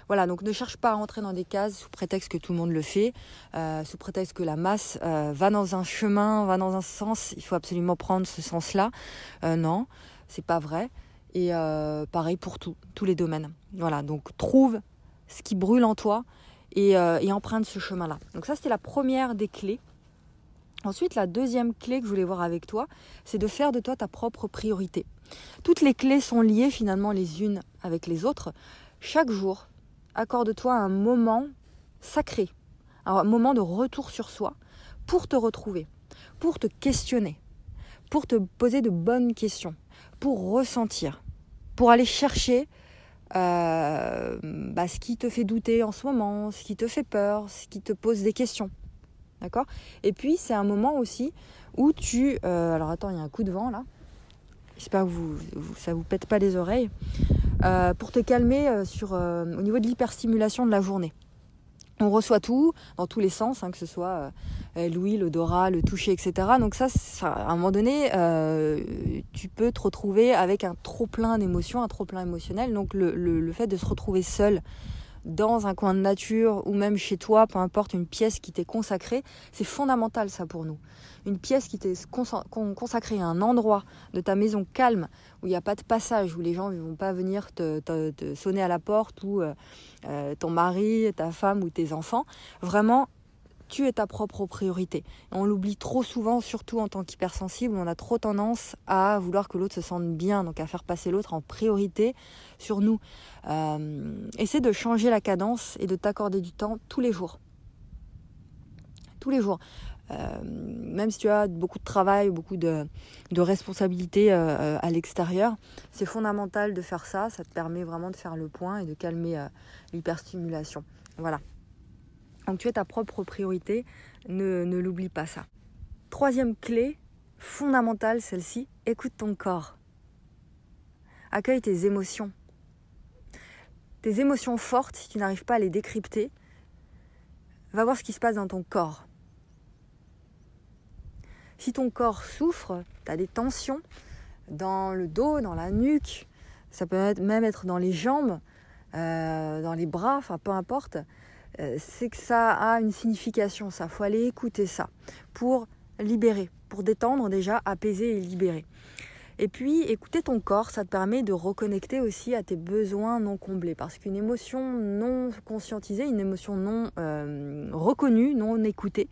Voilà, 0.07 0.27
donc 0.27 0.43
ne 0.43 0.53
cherche 0.53 0.77
pas 0.77 0.91
à 0.91 0.95
rentrer 0.95 1.23
dans 1.23 1.33
des 1.33 1.45
cases 1.45 1.79
sous 1.79 1.89
prétexte 1.89 2.31
que 2.31 2.37
tout 2.37 2.53
le 2.53 2.59
monde 2.59 2.71
le 2.71 2.83
fait, 2.83 3.15
euh, 3.55 3.83
sous 3.85 3.97
prétexte 3.97 4.35
que 4.35 4.43
la 4.43 4.57
masse 4.57 4.99
euh, 5.03 5.33
va 5.35 5.49
dans 5.49 5.75
un 5.75 5.85
chemin, 5.85 6.45
va 6.45 6.59
dans 6.59 6.77
un 6.77 6.83
sens, 6.83 7.33
il 7.37 7.43
faut 7.43 7.55
absolument 7.55 7.97
prendre 7.97 8.27
ce 8.27 8.43
sens-là. 8.43 8.91
Euh, 9.43 9.57
non, 9.57 9.87
c'est 10.29 10.45
pas 10.45 10.59
vrai. 10.59 10.91
Et 11.35 11.53
pareil 12.13 12.37
pour 12.37 12.59
tout, 12.59 12.77
tous 12.95 13.07
les 13.07 13.15
domaines. 13.15 13.55
Voilà, 13.73 14.03
donc 14.03 14.37
trouve 14.37 14.81
ce 15.29 15.43
qui 15.43 15.55
brûle 15.55 15.83
en 15.83 15.95
toi 15.95 16.25
et, 16.77 16.91
et 16.91 17.33
emprunte 17.33 17.65
ce 17.65 17.79
chemin-là. 17.79 18.19
Donc 18.35 18.45
ça, 18.45 18.55
c'était 18.55 18.69
la 18.69 18.77
première 18.77 19.35
des 19.35 19.49
clés. 19.49 19.81
Ensuite, 20.85 21.15
la 21.15 21.27
deuxième 21.27 21.73
clé 21.73 22.01
que 22.01 22.05
je 22.05 22.11
voulais 22.11 22.25
voir 22.25 22.43
avec 22.43 22.67
toi, 22.67 22.87
c'est 23.25 23.39
de 23.39 23.47
faire 23.47 23.73
de 23.73 23.81
toi 23.81 23.97
ta 23.97 24.09
propre 24.09 24.47
priorité. 24.47 25.07
Toutes 25.63 25.81
les 25.81 25.95
clés 25.95 26.21
sont 26.21 26.43
liées 26.43 26.71
finalement 26.71 27.13
les 27.13 27.43
unes 27.43 27.63
avec 27.83 28.07
les 28.07 28.25
autres. 28.25 28.53
Chaque 29.01 29.31
jour, 29.31 29.69
accorde-toi 30.15 30.75
un 30.75 30.89
moment 30.89 31.47
sacré, 32.01 32.49
un 33.07 33.25
moment 33.25 33.55
de 33.55 33.61
retour 33.61 34.11
sur 34.11 34.31
soi 34.31 34.55
pour 35.07 35.29
te 35.29 35.37
retrouver, 35.37 35.87
pour 36.39 36.59
te 36.59 36.67
questionner, 36.67 37.39
pour 38.11 38.27
te 38.27 38.37
poser 38.37 38.83
de 38.83 38.91
bonnes 38.91 39.35
questions, 39.35 39.75
pour 40.21 40.51
ressentir, 40.51 41.23
pour 41.77 41.91
aller 41.91 42.05
chercher 42.05 42.69
euh, 43.35 44.39
bah, 44.43 44.89
ce 44.89 45.01
qui 45.01 45.17
te 45.17 45.31
fait 45.31 45.45
douter 45.45 45.83
en 45.83 45.93
ce 45.93 46.07
moment, 46.07 46.51
ce 46.51 46.63
qui 46.65 46.77
te 46.77 46.87
fait 46.87 47.03
peur, 47.03 47.49
ce 47.49 47.67
qui 47.67 47.81
te 47.81 47.93
pose 47.93 48.23
des 48.23 48.33
questions. 48.33 48.71
D'accord? 49.41 49.67
Et 50.03 50.13
puis, 50.13 50.37
c'est 50.37 50.55
un 50.55 50.65
moment 50.65 50.99
aussi 50.99 51.33
où 51.77 51.93
tu... 51.93 52.39
Euh, 52.45 52.75
alors, 52.75 52.91
attends, 52.91 53.11
il 53.11 53.17
y 53.17 53.21
a 53.21 53.23
un 53.23 53.29
coup 53.29 53.43
de 53.43 53.51
vent 53.51 53.71
là. 53.71 53.85
J'espère 54.83 55.05
que 55.05 55.11
vous, 55.11 55.37
ça 55.77 55.95
vous 55.95 56.03
pète 56.03 56.27
pas 56.27 56.41
les 56.41 56.57
oreilles. 56.57 56.91
Euh, 57.65 57.95
pour 57.95 58.11
te 58.11 58.19
calmer 58.19 58.67
euh, 58.67 58.85
euh, 59.13 59.57
au 59.57 59.63
niveau 59.63 59.79
de 59.79 59.87
l'hyperstimulation 59.87 60.67
de 60.67 60.73
la 60.73 60.81
journée. 60.81 61.13
On 62.01 62.11
reçoit 62.11 62.41
tout 62.41 62.73
dans 62.97 63.07
tous 63.07 63.21
les 63.21 63.29
sens, 63.29 63.63
hein, 63.63 63.71
que 63.71 63.79
ce 63.79 63.87
soit 63.87 64.33
l'ouïe, 64.75 65.19
l'odorat, 65.19 65.71
le 65.71 65.83
toucher, 65.83 66.11
etc. 66.11 66.49
Donc 66.59 66.75
ça, 66.75 66.89
à 67.23 67.53
un 67.53 67.55
moment 67.55 67.71
donné, 67.71 68.11
tu 69.33 69.49
peux 69.49 69.71
te 69.71 69.81
retrouver 69.81 70.35
avec 70.35 70.65
un 70.65 70.75
trop 70.83 71.07
plein 71.07 71.39
d'émotions, 71.39 71.81
un 71.81 71.87
trop 71.87 72.05
plein 72.05 72.23
émotionnel. 72.23 72.75
Donc 72.75 72.93
le 72.93 73.53
fait 73.53 73.69
de 73.69 73.77
se 73.77 73.87
retrouver 73.87 74.23
seul 74.23 74.63
dans 75.25 75.67
un 75.67 75.75
coin 75.75 75.95
de 75.95 76.01
nature 76.01 76.67
ou 76.67 76.75
même 76.75 76.97
chez 76.97 77.17
toi, 77.17 77.47
peu 77.47 77.59
importe, 77.59 77.95
une 77.95 78.07
pièce 78.07 78.41
qui 78.41 78.53
t'est 78.53 78.65
consacrée, 78.65 79.23
c'est 79.53 79.65
fondamental 79.65 80.31
ça 80.31 80.47
pour 80.47 80.65
nous. 80.65 80.79
Une 81.27 81.39
pièce 81.39 81.69
qui 81.69 81.79
t'est 81.79 81.95
consacrée 82.11 83.21
à 83.21 83.27
un 83.27 83.41
endroit 83.41 83.85
de 84.13 84.21
ta 84.21 84.35
maison 84.35 84.67
calme, 84.73 85.09
où 85.43 85.47
il 85.47 85.51
n'y 85.51 85.57
a 85.57 85.61
pas 85.61 85.77
de 85.77 85.83
passage, 85.83 86.37
où 86.37 86.41
les 86.41 86.55
gens 86.55 86.71
ne 86.71 86.81
vont 86.81 86.97
pas 86.97 87.13
venir 87.13 87.53
te, 87.53 87.81
sonner 88.35 88.63
à 88.63 88.69
la 88.69 88.79
porte, 88.79 89.23
ou 89.23 89.41
euh, 89.41 89.55
euh, 90.09 90.35
ton 90.35 90.51
mari, 90.51 91.13
ta 91.15 91.31
femme 91.31 91.63
ou 91.63 91.71
tes 91.71 91.93
enfants. 91.93 92.27
Vraiment, 92.61 93.09
tu 93.73 93.87
es 93.87 93.93
ta 93.93 94.07
propre 94.07 94.45
priorité. 94.45 95.03
on 95.31 95.47
l'oublie 95.47 95.77
trop 95.77 96.03
souvent, 96.03 96.43
surtout 96.43 96.79
en 96.79 96.89
tant 96.89 97.05
qu'hypersensible, 97.05 97.75
on 97.75 97.87
a 97.87 97.95
trop 97.95 98.19
tendance 98.19 98.77
à 98.87 99.19
vouloir 99.19 99.49
que 99.49 99.57
l'autre 99.57 99.75
se 99.75 99.81
sente 99.81 100.15
bien, 100.15 100.45
donc 100.45 100.61
à 100.61 100.67
faire 100.67 100.85
passer 100.85 101.11
l'autre 101.11 101.33
en 101.33 101.41
priorité 101.41 102.15
sur 102.59 102.83
nous. 102.83 103.01
Euh, 103.49 104.29
essaie 104.37 104.61
de 104.61 104.73
changer 104.73 105.09
la 105.09 105.23
cadence 105.23 105.79
et 105.81 105.87
de 105.87 105.97
t'accorder 105.97 106.43
du 106.43 106.53
temps 106.53 106.77
tous 106.91 107.01
les 107.01 107.13
jours. 107.13 107.41
Tous 109.21 109.31
les 109.31 109.41
jours. 109.41 109.59
même 110.45 111.11
si 111.11 111.19
tu 111.19 111.31
as 111.31 111.49
beaucoup 111.49 111.79
de 111.79 111.85
travail, 111.85 112.29
beaucoup 112.29 112.59
de, 112.59 112.87
de 113.31 113.41
responsabilités 113.41 114.31
à 114.31 114.91
l'extérieur, 114.91 115.55
c'est 115.93 116.05
fondamental 116.05 116.75
de 116.75 116.83
faire 116.83 117.07
ça. 117.07 117.31
Ça 117.31 117.43
te 117.43 117.49
permet 117.49 117.85
vraiment 117.85 118.11
de 118.11 118.17
faire 118.17 118.37
le 118.37 118.49
point 118.49 118.81
et 118.81 118.85
de 118.85 118.93
calmer 118.93 119.47
l'hyperstimulation. 119.95 120.85
Voilà. 121.17 121.41
Donc 122.47 122.59
tu 122.59 122.69
es 122.69 122.73
ta 122.73 122.85
propre 122.85 123.25
priorité, 123.25 123.85
ne, 124.29 124.65
l'oublie 124.65 125.09
pas 125.09 125.27
ça. 125.27 125.47
Troisième 126.11 126.57
clé, 126.57 126.99
fondamentale 127.39 128.21
celle-ci, 128.21 128.69
écoute 128.87 129.13
ton 129.17 129.35
corps. 129.35 129.79
Accueille 131.31 131.61
tes 131.61 131.87
émotions. 131.87 132.31
Tes 134.03 134.21
émotions 134.21 134.57
fortes, 134.57 134.97
si 134.97 135.09
tu 135.09 135.19
n'arrives 135.19 135.45
pas 135.45 135.55
à 135.55 135.59
les 135.59 135.71
décrypter, 135.71 136.31
va 137.73 137.85
voir 137.85 137.97
ce 137.97 138.03
qui 138.03 138.13
se 138.13 138.21
passe 138.21 138.35
dans 138.35 138.49
ton 138.49 138.63
corps. 138.63 139.07
Si 141.59 141.73
ton 141.73 141.91
corps 141.91 142.25
souffre, 142.25 142.83
tu 143.05 143.13
as 143.13 143.17
des 143.17 143.29
tensions 143.29 143.81
dans 144.49 144.93
le 144.93 145.07
dos, 145.07 145.41
dans 145.41 145.55
la 145.55 145.71
nuque, 145.71 146.29
ça 146.71 146.87
peut 146.87 147.15
même 147.21 147.45
être 147.45 147.67
dans 147.67 147.79
les 147.79 147.93
jambes, 147.93 148.41
euh, 148.95 149.63
dans 149.63 149.75
les 149.75 149.87
bras, 149.87 150.17
enfin 150.17 150.39
peu 150.39 150.51
importe, 150.51 150.99
c'est 151.79 152.09
que 152.09 152.17
ça 152.17 152.53
a 152.53 152.81
une 152.81 152.93
signification, 152.93 153.71
ça. 153.71 153.89
faut 153.89 154.05
aller 154.05 154.25
écouter 154.27 154.67
ça 154.67 154.89
pour 155.35 155.67
libérer, 156.01 156.51
pour 156.69 156.83
détendre 156.83 157.29
déjà, 157.29 157.61
apaiser 157.65 158.17
et 158.17 158.21
libérer. 158.21 158.65
Et 159.39 159.49
puis, 159.49 159.83
écouter 159.83 160.23
ton 160.23 160.41
corps, 160.41 160.71
ça 160.71 160.85
te 160.85 160.91
permet 160.91 161.23
de 161.23 161.33
reconnecter 161.33 162.01
aussi 162.01 162.35
à 162.35 162.43
tes 162.43 162.57
besoins 162.57 163.19
non 163.19 163.37
comblés. 163.37 163.75
Parce 163.75 163.99
qu'une 163.99 164.15
émotion 164.15 164.79
non 164.79 165.31
conscientisée, 165.45 166.05
une 166.05 166.21
émotion 166.21 166.55
non 166.55 166.91
euh, 166.99 167.69
reconnue, 167.73 168.35
non 168.35 168.63
écoutée, 168.63 169.09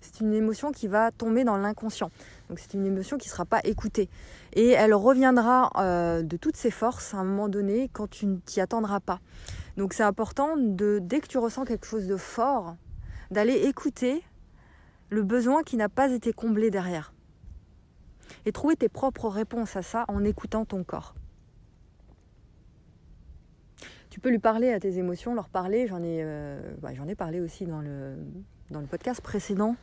c'est 0.00 0.20
une 0.20 0.34
émotion 0.34 0.72
qui 0.72 0.88
va 0.88 1.12
tomber 1.12 1.44
dans 1.44 1.56
l'inconscient. 1.56 2.10
Donc 2.48 2.58
c'est 2.58 2.74
une 2.74 2.84
émotion 2.84 3.18
qui 3.18 3.28
ne 3.28 3.32
sera 3.32 3.44
pas 3.44 3.60
écoutée. 3.64 4.08
Et 4.52 4.70
elle 4.70 4.94
reviendra 4.94 5.70
euh, 5.78 6.22
de 6.22 6.36
toutes 6.36 6.56
ses 6.56 6.72
forces 6.72 7.14
à 7.14 7.18
un 7.18 7.24
moment 7.24 7.48
donné 7.48 7.88
quand 7.92 8.10
tu 8.10 8.26
ne 8.26 8.36
t'y 8.38 8.60
attendras 8.60 9.00
pas. 9.00 9.20
Donc 9.76 9.94
c'est 9.94 10.02
important 10.02 10.56
de, 10.56 10.98
dès 11.00 11.20
que 11.20 11.28
tu 11.28 11.38
ressens 11.38 11.64
quelque 11.64 11.86
chose 11.86 12.06
de 12.06 12.16
fort, 12.16 12.76
d'aller 13.30 13.54
écouter 13.66 14.22
le 15.10 15.22
besoin 15.22 15.62
qui 15.62 15.76
n'a 15.76 15.88
pas 15.88 16.10
été 16.10 16.32
comblé 16.32 16.70
derrière. 16.70 17.12
Et 18.46 18.52
trouver 18.52 18.76
tes 18.76 18.88
propres 18.88 19.28
réponses 19.28 19.76
à 19.76 19.82
ça 19.82 20.04
en 20.08 20.24
écoutant 20.24 20.64
ton 20.64 20.84
corps. 20.84 21.14
Tu 24.12 24.20
peux 24.20 24.28
lui 24.28 24.38
parler 24.38 24.70
à 24.70 24.78
tes 24.78 24.98
émotions, 24.98 25.34
leur 25.34 25.48
parler. 25.48 25.86
J'en 25.86 26.02
ai, 26.02 26.20
euh, 26.22 26.60
bah, 26.82 26.90
parlé 27.16 27.40
aussi 27.40 27.64
dans 27.64 27.80
le, 27.80 28.14
podcast 28.90 29.22
précédent 29.22 29.74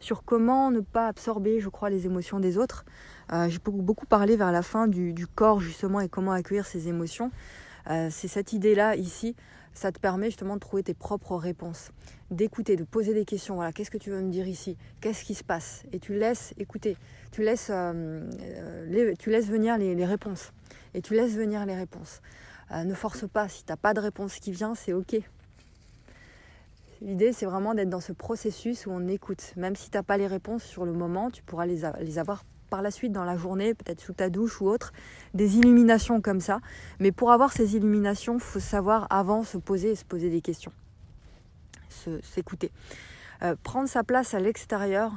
sur 0.00 0.24
comment 0.24 0.72
ne 0.72 0.80
pas 0.80 1.06
absorber, 1.06 1.60
je 1.60 1.68
crois, 1.68 1.88
les 1.88 2.04
émotions 2.06 2.40
des 2.40 2.58
autres. 2.58 2.84
Euh, 3.32 3.48
j'ai 3.48 3.60
beaucoup 3.62 4.06
parlé 4.06 4.36
vers 4.36 4.50
la 4.50 4.62
fin 4.62 4.88
du, 4.88 5.14
corps 5.34 5.60
justement 5.60 6.00
et 6.00 6.08
comment 6.08 6.32
accueillir 6.32 6.66
ses 6.66 6.88
émotions. 6.88 7.30
Euh, 7.88 8.08
c'est 8.10 8.28
cette 8.28 8.52
idée-là 8.52 8.96
ici, 8.96 9.34
ça 9.72 9.92
te 9.92 9.98
permet 9.98 10.26
justement 10.26 10.54
de 10.54 10.60
trouver 10.60 10.82
tes 10.82 10.94
propres 10.94 11.36
réponses, 11.36 11.90
d'écouter, 12.30 12.76
de 12.76 12.84
poser 12.84 13.14
des 13.14 13.24
questions. 13.24 13.54
Voilà, 13.54 13.72
qu'est-ce 13.72 13.90
que 13.90 13.98
tu 13.98 14.10
veux 14.10 14.20
me 14.20 14.30
dire 14.30 14.48
ici? 14.48 14.76
Qu'est-ce 15.00 15.24
qui 15.24 15.34
se 15.34 15.44
passe? 15.44 15.84
Et 15.92 15.98
tu 15.98 16.14
laisses 16.14 16.54
écouter, 16.58 16.96
tu 17.30 17.42
laisses, 17.42 17.70
euh, 17.70 18.28
tu 19.18 19.30
laisses 19.30 19.48
venir 19.48 19.78
les, 19.78 20.04
réponses. 20.04 20.52
Et 20.94 21.02
tu 21.02 21.14
laisses 21.14 21.34
venir 21.34 21.64
les 21.66 21.76
réponses. 21.76 22.20
ne 22.72 22.94
force 22.94 23.28
pas, 23.28 23.48
si 23.48 23.64
tu 23.64 23.72
n'as 23.72 23.76
pas 23.76 23.94
de 23.94 24.00
réponse 24.00 24.36
qui 24.38 24.52
vient, 24.52 24.74
c'est 24.74 24.92
ok. 24.92 25.16
L'idée, 27.00 27.32
c'est 27.32 27.46
vraiment 27.46 27.74
d'être 27.74 27.88
dans 27.88 28.00
ce 28.00 28.12
processus 28.12 28.86
où 28.86 28.90
on 28.90 29.08
écoute. 29.08 29.54
Même 29.56 29.74
si 29.74 29.88
tu 29.90 29.96
n'as 29.96 30.02
pas 30.02 30.18
les 30.18 30.26
réponses 30.26 30.64
sur 30.64 30.84
le 30.84 30.92
moment, 30.92 31.30
tu 31.30 31.42
pourras 31.42 31.64
les 31.64 32.18
avoir 32.18 32.44
par 32.70 32.80
la 32.82 32.90
suite 32.90 33.12
dans 33.12 33.24
la 33.24 33.36
journée, 33.36 33.74
peut-être 33.74 34.00
sous 34.00 34.14
ta 34.14 34.30
douche 34.30 34.60
ou 34.60 34.68
autre, 34.68 34.92
des 35.34 35.58
illuminations 35.58 36.20
comme 36.20 36.40
ça. 36.40 36.60
Mais 37.00 37.12
pour 37.12 37.32
avoir 37.32 37.52
ces 37.52 37.76
illuminations, 37.76 38.34
il 38.34 38.40
faut 38.40 38.60
savoir 38.60 39.06
avant 39.10 39.42
se 39.42 39.58
poser 39.58 39.90
et 39.90 39.96
se 39.96 40.04
poser 40.04 40.30
des 40.30 40.40
questions. 40.40 40.72
S'écouter. 42.22 42.72
Euh, 43.42 43.56
prendre 43.62 43.88
sa 43.88 44.04
place 44.04 44.32
à 44.32 44.40
l'extérieur 44.40 45.12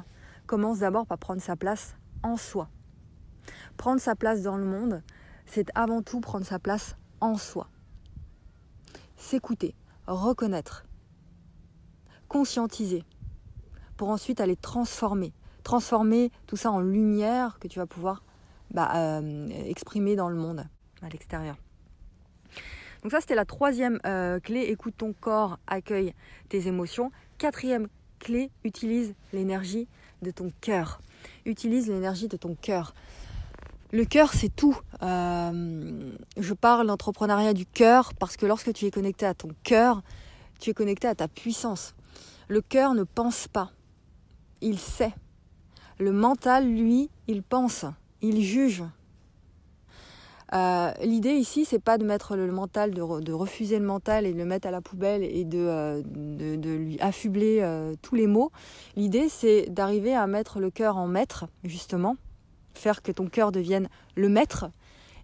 commence 0.48 0.80
d'abord 0.80 1.06
par 1.06 1.18
prendre 1.18 1.42
sa 1.42 1.56
place 1.56 1.96
en 2.24 2.36
soi. 2.36 2.70
Prendre 3.78 4.02
sa 4.02 4.16
place 4.16 4.42
dans 4.42 4.58
le 4.58 4.66
monde, 4.66 5.02
c'est 5.46 5.68
avant 5.76 6.02
tout 6.02 6.20
prendre 6.20 6.46
sa 6.46 6.60
place 6.60 6.96
en 7.22 7.36
soi. 7.36 7.70
S'écouter, 9.18 9.76
reconnaître, 10.08 10.86
conscientiser 12.28 13.04
pour 13.96 14.10
ensuite 14.10 14.42
aller 14.42 14.56
transformer. 14.56 15.34
Transformer 15.64 16.32
tout 16.48 16.58
ça 16.58 16.72
en 16.72 16.80
lumière 16.80 17.58
que 17.60 17.68
tu 17.68 17.80
vas 17.80 17.86
pouvoir 17.86 18.24
bah, 18.72 18.92
euh, 18.96 19.50
exprimer 19.66 20.16
dans 20.16 20.30
le 20.30 20.36
monde, 20.36 20.66
à 21.02 21.10
l'extérieur. 21.10 21.56
Donc 23.04 23.12
ça, 23.12 23.20
c'était 23.20 23.36
la 23.36 23.46
troisième 23.46 24.00
euh, 24.06 24.40
clé. 24.40 24.62
Écoute 24.62 24.96
ton 24.98 25.14
corps, 25.14 25.60
accueille 25.68 26.14
tes 26.50 26.68
émotions. 26.68 27.12
Quatrième 27.38 27.88
clé, 28.20 28.50
utilise 28.64 29.14
l'énergie 29.34 29.88
de 30.22 30.32
ton 30.32 30.52
cœur. 30.62 31.02
Utilise 31.46 31.88
l'énergie 31.88 32.28
de 32.28 32.38
ton 32.38 32.56
cœur. 32.56 32.94
Le 33.92 34.06
cœur, 34.06 34.34
c'est 34.34 34.50
tout. 34.50 34.76
Euh, 35.04 36.12
je 36.38 36.54
parle 36.54 36.88
d'entrepreneuriat 36.88 37.54
du 37.54 37.66
cœur 37.66 38.14
parce 38.16 38.38
que 38.38 38.46
lorsque 38.46 38.74
tu 38.74 38.86
es 38.86 38.92
connecté 38.92 39.26
à 39.26 39.34
ton 39.34 39.50
cœur, 39.64 40.02
tu 40.60 40.72
es 40.72 40.74
connecté 40.74 41.08
à 41.08 41.14
ta 41.14 41.28
puissance. 41.28 41.94
Le 42.48 42.62
cœur 42.62 42.96
ne 42.96 43.04
pense 43.04 43.48
pas, 43.48 43.72
il 44.62 44.80
sait. 44.80 45.14
Le 46.00 46.12
mental, 46.12 46.68
lui, 46.68 47.10
il 47.28 47.44
pense, 47.44 47.86
il 48.22 48.42
juge. 48.42 48.84
Euh, 50.54 50.92
l'idée 51.02 51.34
ici, 51.34 51.66
c'est 51.66 51.80
pas 51.80 51.98
de 51.98 52.06
mettre 52.06 52.36
le 52.36 52.52
mental, 52.52 52.92
de, 52.92 53.32
refuser 53.32 53.80
le 53.80 53.86
mental 53.86 54.28
et 54.28 54.34
de 54.34 54.38
le 54.38 54.46
mettre 54.46 54.68
à 54.68 54.72
la 54.72 54.82
poubelle 54.82 55.24
et 55.24 55.46
de, 55.46 55.58
euh, 55.58 56.02
lui 56.56 57.00
affubler 57.00 57.60
euh, 57.62 57.96
tous 58.02 58.16
les 58.16 58.28
mots. 58.28 58.52
L'idée, 58.96 59.30
c'est 59.30 59.68
d'arriver 59.70 60.14
à 60.14 60.28
mettre 60.28 60.60
le 60.60 60.70
cœur 60.70 60.98
en 60.98 61.08
maître, 61.08 61.48
justement, 61.64 62.18
faire 62.76 63.02
que 63.02 63.12
ton 63.12 63.28
cœur 63.28 63.52
devienne 63.52 63.90
le 64.16 64.30
maître 64.30 64.70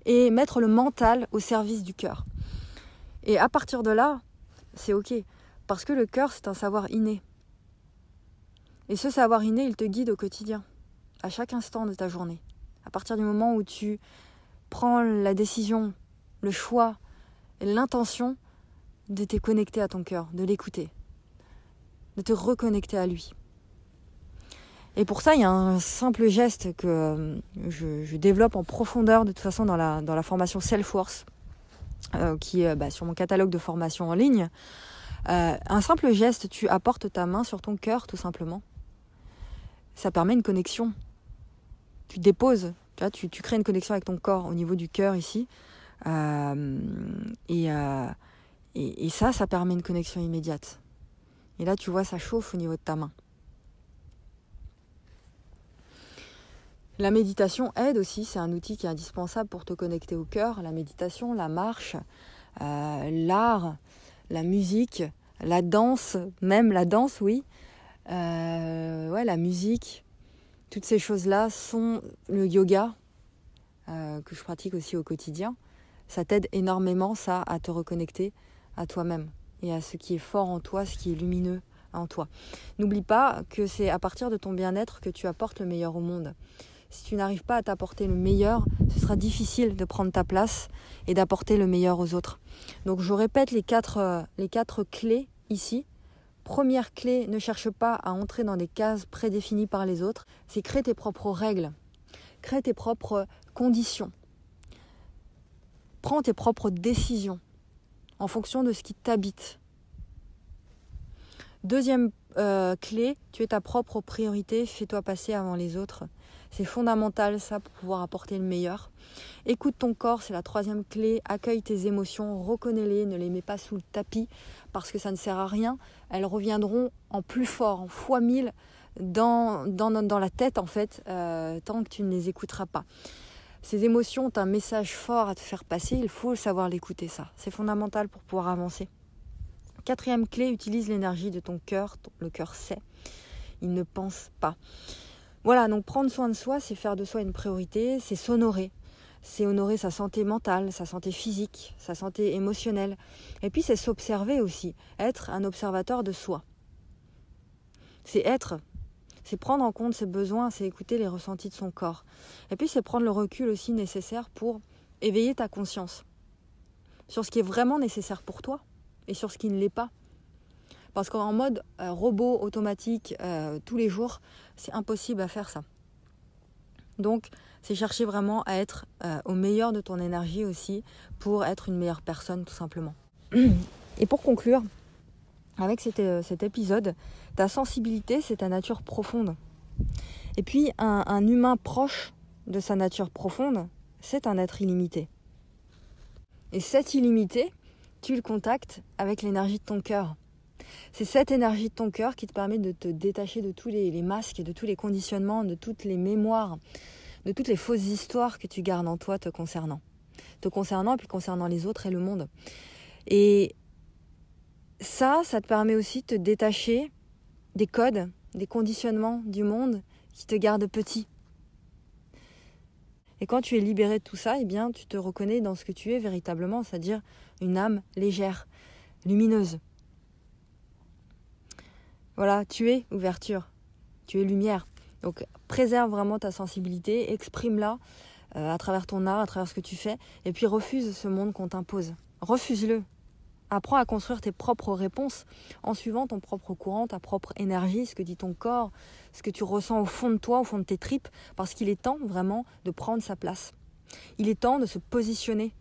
et 0.05 0.31
mettre 0.31 0.61
le 0.61 0.67
mental 0.67 1.27
au 1.31 1.39
service 1.39 1.83
du 1.83 1.93
cœur. 1.93 2.23
Et 3.23 3.37
à 3.37 3.49
partir 3.49 3.83
de 3.83 3.91
là, 3.91 4.21
c'est 4.73 4.93
ok. 4.93 5.13
Parce 5.67 5.85
que 5.85 5.93
le 5.93 6.07
cœur, 6.07 6.31
c'est 6.31 6.47
un 6.47 6.55
savoir 6.55 6.89
inné. 6.89 7.21
Et 8.89 8.95
ce 8.95 9.11
savoir 9.11 9.43
inné, 9.43 9.65
il 9.65 9.75
te 9.75 9.83
guide 9.85 10.09
au 10.09 10.15
quotidien, 10.15 10.63
à 11.21 11.29
chaque 11.29 11.53
instant 11.53 11.85
de 11.85 11.93
ta 11.93 12.09
journée. 12.09 12.39
À 12.85 12.89
partir 12.89 13.17
du 13.17 13.21
moment 13.21 13.53
où 13.53 13.61
tu 13.61 13.99
prends 14.71 15.03
la 15.03 15.35
décision, 15.35 15.93
le 16.41 16.49
choix 16.49 16.95
l'intention 17.61 18.35
de 19.09 19.25
te 19.25 19.37
connecter 19.37 19.81
à 19.81 19.87
ton 19.87 20.03
cœur, 20.03 20.27
de 20.33 20.43
l'écouter, 20.43 20.89
de 22.17 22.23
te 22.23 22.33
reconnecter 22.33 22.97
à 22.97 23.05
lui. 23.05 23.33
Et 24.95 25.05
pour 25.05 25.21
ça, 25.21 25.35
il 25.35 25.41
y 25.41 25.43
a 25.43 25.51
un 25.51 25.79
simple 25.79 26.27
geste 26.27 26.75
que 26.75 26.87
euh, 26.87 27.39
je, 27.67 28.15
développe 28.17 28.55
en 28.55 28.63
profondeur 28.63 29.23
de 29.23 29.31
toute 29.31 29.39
façon 29.39 29.65
dans 29.65 29.77
la, 29.77 30.01
dans 30.01 30.15
la 30.15 30.23
formation 30.23 30.59
Self-Force, 30.59 31.25
euh, 32.15 32.37
qui 32.37 32.63
est 32.63 32.75
bah, 32.75 32.89
sur 32.89 33.05
mon 33.05 33.13
catalogue 33.13 33.51
de 33.51 33.59
formation 33.59 34.09
en 34.09 34.13
ligne. 34.15 34.49
Euh, 35.27 35.55
un 35.67 35.81
simple 35.81 36.11
geste, 36.11 36.49
tu 36.49 36.67
apportes 36.67 37.11
ta 37.11 37.27
main 37.27 37.43
sur 37.43 37.61
ton 37.61 37.77
cœur 37.77 38.07
tout 38.07 38.17
simplement. 38.17 38.61
Ça 39.99 40.11
permet 40.11 40.33
une 40.33 40.43
connexion. 40.43 40.93
Tu 42.07 42.19
déposes, 42.19 42.71
tu, 43.11 43.27
tu, 43.27 43.41
crées 43.41 43.57
une 43.57 43.65
connexion 43.65 43.91
avec 43.91 44.05
ton 44.05 44.15
corps 44.15 44.45
au 44.45 44.53
niveau 44.53 44.75
du 44.75 44.87
cœur 44.87 45.13
ici. 45.17 45.45
Euh, 46.07 46.79
euh, 47.51 48.07
et, 48.75 49.05
et, 49.05 49.09
ça, 49.09 49.33
ça 49.33 49.45
permet 49.45 49.73
une 49.73 49.81
connexion 49.81 50.21
immédiate. 50.21 50.79
Et 51.59 51.65
là, 51.65 51.75
tu 51.75 51.91
vois, 51.91 52.05
ça 52.05 52.17
chauffe 52.17 52.53
au 52.53 52.57
niveau 52.57 52.77
de 52.77 52.81
ta 52.81 52.95
main. 52.95 53.11
La 56.97 57.11
méditation 57.11 57.73
aide 57.75 57.97
aussi, 57.97 58.23
c'est 58.23 58.39
un 58.39 58.53
outil 58.53 58.77
qui 58.77 58.85
est 58.85 58.89
indispensable 58.89 59.49
pour 59.49 59.65
te 59.65 59.73
connecter 59.73 60.15
au 60.15 60.23
cœur. 60.23 60.61
La 60.61 60.71
méditation, 60.71 61.33
la 61.33 61.49
marche, 61.49 61.97
l'art, 62.61 63.75
la 64.29 64.43
musique, 64.43 65.03
la 65.41 65.61
danse, 65.61 66.15
même 66.41 66.71
la 66.71 66.85
danse, 66.85 67.19
oui. 67.19 67.43
Euh, 68.09 69.09
ouais, 69.09 69.23
la 69.23 69.37
musique, 69.37 70.03
toutes 70.69 70.85
ces 70.85 70.99
choses-là 70.99 71.49
sont 71.49 72.01
le 72.27 72.47
yoga 72.47 72.95
euh, 73.87 74.21
que 74.21 74.35
je 74.35 74.43
pratique 74.43 74.73
aussi 74.73 74.95
au 74.97 75.03
quotidien. 75.03 75.55
Ça 76.07 76.25
t'aide 76.25 76.47
énormément, 76.51 77.15
ça, 77.15 77.43
à 77.45 77.59
te 77.59 77.71
reconnecter 77.71 78.33
à 78.77 78.87
toi-même 78.87 79.29
et 79.61 79.73
à 79.73 79.81
ce 79.81 79.97
qui 79.97 80.15
est 80.15 80.19
fort 80.19 80.47
en 80.47 80.59
toi, 80.59 80.85
ce 80.85 80.97
qui 80.97 81.11
est 81.11 81.15
lumineux 81.15 81.61
en 81.93 82.07
toi. 82.07 82.27
N'oublie 82.77 83.01
pas 83.01 83.43
que 83.49 83.67
c'est 83.67 83.89
à 83.89 83.99
partir 83.99 84.29
de 84.29 84.37
ton 84.37 84.53
bien-être 84.53 85.01
que 85.01 85.09
tu 85.09 85.27
apportes 85.27 85.59
le 85.59 85.65
meilleur 85.65 85.95
au 85.95 86.01
monde 86.01 86.33
si 86.89 87.03
tu 87.03 87.15
n'arrives 87.15 87.43
pas 87.43 87.57
à 87.57 87.63
t'apporter 87.63 88.07
le 88.07 88.15
meilleur, 88.15 88.65
ce 88.93 88.99
sera 88.99 89.15
difficile 89.15 89.75
de 89.75 89.85
prendre 89.85 90.11
ta 90.11 90.23
place 90.23 90.69
et 91.07 91.13
d'apporter 91.13 91.57
le 91.57 91.67
meilleur 91.67 91.99
aux 91.99 92.13
autres. 92.13 92.39
Donc 92.85 92.99
je 92.99 93.13
répète 93.13 93.51
les 93.51 93.63
quatre, 93.63 93.97
euh, 93.97 94.21
les 94.37 94.49
quatre 94.49 94.83
clés 94.83 95.27
ici. 95.49 95.85
Première 96.49 96.95
clé, 96.95 97.27
ne 97.27 97.37
cherche 97.37 97.69
pas 97.69 97.93
à 97.93 98.09
entrer 98.09 98.43
dans 98.43 98.57
des 98.57 98.67
cases 98.67 99.05
prédéfinies 99.05 99.67
par 99.67 99.85
les 99.85 100.01
autres, 100.01 100.25
c'est 100.47 100.63
créer 100.63 100.81
tes 100.81 100.95
propres 100.95 101.29
règles, 101.29 101.71
créer 102.41 102.63
tes 102.63 102.73
propres 102.73 103.27
conditions, 103.53 104.11
prends 106.01 106.23
tes 106.23 106.33
propres 106.33 106.71
décisions 106.71 107.39
en 108.17 108.27
fonction 108.27 108.63
de 108.63 108.73
ce 108.73 108.81
qui 108.81 108.95
t'habite. 108.95 109.59
Deuxième 111.63 112.09
euh, 112.37 112.75
clé, 112.75 113.17
tu 113.31 113.43
es 113.43 113.47
ta 113.47 113.61
propre 113.61 114.01
priorité, 114.01 114.65
fais-toi 114.65 115.01
passer 115.01 115.33
avant 115.33 115.55
les 115.55 115.77
autres. 115.77 116.05
C'est 116.51 116.65
fondamental 116.65 117.39
ça 117.39 117.59
pour 117.59 117.71
pouvoir 117.73 118.01
apporter 118.01 118.37
le 118.37 118.43
meilleur. 118.43 118.91
Écoute 119.45 119.75
ton 119.77 119.93
corps, 119.93 120.21
c'est 120.21 120.33
la 120.33 120.41
troisième 120.41 120.83
clé. 120.83 121.21
Accueille 121.25 121.61
tes 121.61 121.85
émotions, 121.85 122.41
reconnais-les, 122.41 123.05
ne 123.05 123.17
les 123.17 123.29
mets 123.29 123.41
pas 123.41 123.57
sous 123.57 123.75
le 123.75 123.81
tapis 123.91 124.27
parce 124.71 124.91
que 124.91 124.97
ça 124.97 125.11
ne 125.11 125.15
sert 125.15 125.37
à 125.37 125.47
rien. 125.47 125.77
Elles 126.09 126.25
reviendront 126.25 126.89
en 127.11 127.21
plus 127.21 127.45
fort, 127.45 127.81
en 127.81 127.87
fois 127.87 128.19
mille 128.19 128.51
dans, 128.99 129.65
la 130.19 130.29
tête 130.29 130.57
en 130.57 130.65
fait, 130.65 131.03
euh, 131.07 131.59
tant 131.63 131.83
que 131.83 131.89
tu 131.89 132.03
ne 132.03 132.09
les 132.09 132.29
écouteras 132.29 132.65
pas. 132.65 132.83
Ces 133.61 133.83
émotions 133.83 134.27
ont 134.27 134.37
un 134.37 134.45
message 134.45 134.95
fort 134.95 135.27
à 135.27 135.35
te 135.35 135.41
faire 135.41 135.63
passer, 135.63 135.97
il 135.97 136.09
faut 136.09 136.35
savoir 136.35 136.69
l'écouter 136.69 137.07
ça. 137.07 137.29
C'est 137.35 137.51
fondamental 137.51 138.07
pour 138.07 138.21
pouvoir 138.21 138.47
avancer. 138.47 138.87
Quatrième 139.85 140.27
clé, 140.27 140.49
utilise 140.49 140.89
l'énergie 140.89 141.31
de 141.31 141.39
ton 141.39 141.59
cœur. 141.65 141.97
Le 142.19 142.29
cœur 142.29 142.55
sait, 142.55 142.81
il 143.61 143.73
ne 143.73 143.83
pense 143.83 144.31
pas. 144.39 144.55
Voilà, 145.43 145.67
donc 145.67 145.85
prendre 145.85 146.11
soin 146.11 146.27
de 146.27 146.33
soi, 146.33 146.59
c'est 146.59 146.75
faire 146.75 146.95
de 146.95 147.05
soi 147.05 147.21
une 147.21 147.33
priorité, 147.33 147.99
c'est 147.99 148.15
s'honorer. 148.15 148.71
C'est 149.21 149.45
honorer 149.45 149.77
sa 149.77 149.91
santé 149.91 150.23
mentale, 150.23 150.71
sa 150.71 150.85
santé 150.85 151.11
physique, 151.11 151.75
sa 151.77 151.95
santé 151.95 152.35
émotionnelle. 152.35 152.97
Et 153.41 153.49
puis 153.49 153.61
c'est 153.61 153.75
s'observer 153.75 154.41
aussi, 154.41 154.75
être 154.97 155.29
un 155.29 155.43
observateur 155.43 156.03
de 156.03 156.11
soi. 156.11 156.43
C'est 158.03 158.25
être, 158.25 158.59
c'est 159.23 159.37
prendre 159.37 159.63
en 159.63 159.71
compte 159.71 159.93
ses 159.93 160.05
besoins, 160.05 160.49
c'est 160.49 160.65
écouter 160.65 160.97
les 160.97 161.07
ressentis 161.07 161.49
de 161.49 161.53
son 161.53 161.71
corps. 161.71 162.05
Et 162.49 162.55
puis 162.55 162.67
c'est 162.67 162.81
prendre 162.81 163.03
le 163.03 163.11
recul 163.11 163.49
aussi 163.49 163.71
nécessaire 163.71 164.29
pour 164.29 164.61
éveiller 165.01 165.35
ta 165.35 165.47
conscience 165.47 166.05
sur 167.07 167.25
ce 167.25 167.31
qui 167.31 167.39
est 167.39 167.43
vraiment 167.43 167.79
nécessaire 167.79 168.23
pour 168.23 168.41
toi 168.41 168.61
et 169.09 169.13
sur 169.13 169.31
ce 169.31 169.37
qui 169.37 169.49
ne 169.49 169.59
l'est 169.59 169.69
pas. 169.69 169.89
Parce 170.93 171.09
qu'en 171.09 171.33
mode 171.33 171.63
euh, 171.81 171.91
robot 171.91 172.39
automatique 172.41 173.15
euh, 173.21 173.59
tous 173.65 173.77
les 173.77 173.89
jours, 173.89 174.21
c'est 174.55 174.71
impossible 174.73 175.21
à 175.21 175.27
faire 175.27 175.49
ça. 175.49 175.63
Donc, 176.97 177.29
c'est 177.61 177.75
chercher 177.75 178.05
vraiment 178.05 178.43
à 178.43 178.55
être 178.55 178.85
euh, 179.03 179.19
au 179.25 179.33
meilleur 179.33 179.73
de 179.73 179.81
ton 179.81 179.99
énergie 179.99 180.45
aussi 180.45 180.83
pour 181.19 181.43
être 181.45 181.69
une 181.69 181.77
meilleure 181.77 182.01
personne 182.01 182.45
tout 182.45 182.53
simplement. 182.53 182.93
Et 183.97 184.05
pour 184.05 184.21
conclure, 184.21 184.63
avec 185.57 185.81
cet, 185.81 185.99
épisode, 186.43 186.95
ta 187.35 187.47
sensibilité, 187.49 188.21
c'est 188.21 188.37
ta 188.37 188.47
nature 188.47 188.81
profonde. 188.81 189.35
Et 190.37 190.43
puis, 190.43 190.71
un 190.77 191.27
humain 191.27 191.57
proche 191.57 192.13
de 192.47 192.61
sa 192.61 192.75
nature 192.75 193.09
profonde, 193.09 193.67
c'est 193.99 194.25
un 194.25 194.37
être 194.37 194.61
illimité. 194.61 195.09
Et 196.53 196.61
cet 196.61 196.93
illimité, 196.93 197.51
tu 198.01 198.15
le 198.15 198.21
contactes 198.21 198.81
avec 198.97 199.21
l'énergie 199.21 199.59
de 199.59 199.63
ton 199.63 199.81
cœur. 199.81 200.15
C'est 200.93 201.05
cette 201.05 201.31
énergie 201.31 201.69
de 201.69 201.73
ton 201.73 201.91
cœur 201.91 202.15
qui 202.15 202.27
te 202.27 202.33
permet 202.33 202.57
de 202.57 202.71
te 202.71 202.87
détacher 202.87 203.41
de 203.41 203.51
tous 203.51 203.69
les, 203.69 204.01
masques, 204.01 204.41
de 204.41 204.51
tous 204.51 204.65
les 204.65 204.75
conditionnements, 204.75 205.43
de 205.43 205.55
toutes 205.55 205.83
les 205.83 205.97
mémoires, 205.97 206.57
de 207.25 207.31
toutes 207.31 207.47
les 207.47 207.55
fausses 207.55 207.85
histoires 207.85 208.39
que 208.39 208.47
tu 208.47 208.61
gardes 208.61 208.87
en 208.87 208.97
toi 208.97 209.19
te 209.19 209.29
concernant. 209.29 209.81
Te 210.41 210.49
concernant 210.49 210.93
et 210.93 210.97
puis 210.97 211.07
concernant 211.07 211.47
les 211.47 211.65
autres 211.65 211.85
et 211.85 211.89
le 211.89 211.99
monde. 211.99 212.27
Et 213.07 213.55
ça, 214.79 215.21
ça 215.23 215.41
te 215.41 215.47
permet 215.47 215.75
aussi 215.75 216.01
de 216.01 216.07
te 216.07 216.15
détacher 216.15 216.91
des 217.55 217.67
codes, 217.67 218.09
des 218.33 218.47
conditionnements 218.47 219.21
du 219.25 219.43
monde 219.43 219.81
qui 220.13 220.25
te 220.25 220.35
gardent 220.35 220.67
petit. 220.67 221.07
Et 223.21 223.25
quand 223.25 223.41
tu 223.41 223.57
es 223.57 223.59
libéré 223.59 223.99
de 223.99 224.03
tout 224.03 224.15
ça, 224.15 224.37
eh 224.39 224.45
bien, 224.45 224.71
tu 224.71 224.85
te 224.85 224.95
reconnais 224.95 225.41
dans 225.41 225.55
ce 225.55 225.65
que 225.65 225.73
tu 225.73 225.91
es 225.91 225.99
véritablement, 225.99 226.63
c'est-à-dire 226.63 227.01
une 227.41 227.57
âme 227.57 227.81
légère, 227.95 228.47
lumineuse, 229.05 229.59
voilà, 232.19 232.43
tu 232.43 232.69
es 232.69 232.85
ouverture, 232.91 233.47
tu 234.05 234.19
es 234.19 234.25
lumière. 234.25 234.67
Donc 235.03 235.25
préserve 235.47 235.89
vraiment 235.89 236.19
ta 236.19 236.33
sensibilité, 236.33 237.13
exprime-la 237.13 237.79
euh, 238.35 238.53
à 238.53 238.57
travers 238.57 238.85
ton 238.85 239.07
art, 239.07 239.21
à 239.21 239.25
travers 239.25 239.47
ce 239.47 239.53
que 239.53 239.61
tu 239.61 239.77
fais, 239.77 239.97
et 240.25 240.33
puis 240.33 240.45
refuse 240.45 240.97
ce 240.97 241.07
monde 241.07 241.31
qu'on 241.31 241.47
t'impose. 241.47 241.93
Refuse-le. 242.19 242.83
Apprends 243.49 243.77
à 243.77 243.85
construire 243.85 244.19
tes 244.19 244.33
propres 244.33 244.73
réponses 244.73 245.25
en 245.63 245.73
suivant 245.73 246.07
ton 246.07 246.19
propre 246.19 246.53
courant, 246.53 246.87
ta 246.87 246.99
propre 246.99 247.31
énergie, 247.37 247.85
ce 247.85 247.95
que 247.95 248.03
dit 248.03 248.17
ton 248.17 248.33
corps, 248.33 248.73
ce 249.13 249.23
que 249.23 249.29
tu 249.29 249.45
ressens 249.45 249.79
au 249.79 249.85
fond 249.85 250.09
de 250.09 250.17
toi, 250.17 250.41
au 250.41 250.43
fond 250.43 250.59
de 250.59 250.63
tes 250.63 250.77
tripes, 250.77 251.07
parce 251.37 251.53
qu'il 251.53 251.69
est 251.69 251.81
temps 251.81 251.99
vraiment 252.03 252.43
de 252.65 252.71
prendre 252.71 253.01
sa 253.01 253.15
place. 253.15 253.53
Il 254.17 254.27
est 254.27 254.41
temps 254.41 254.59
de 254.59 254.65
se 254.65 254.77
positionner, 254.77 255.53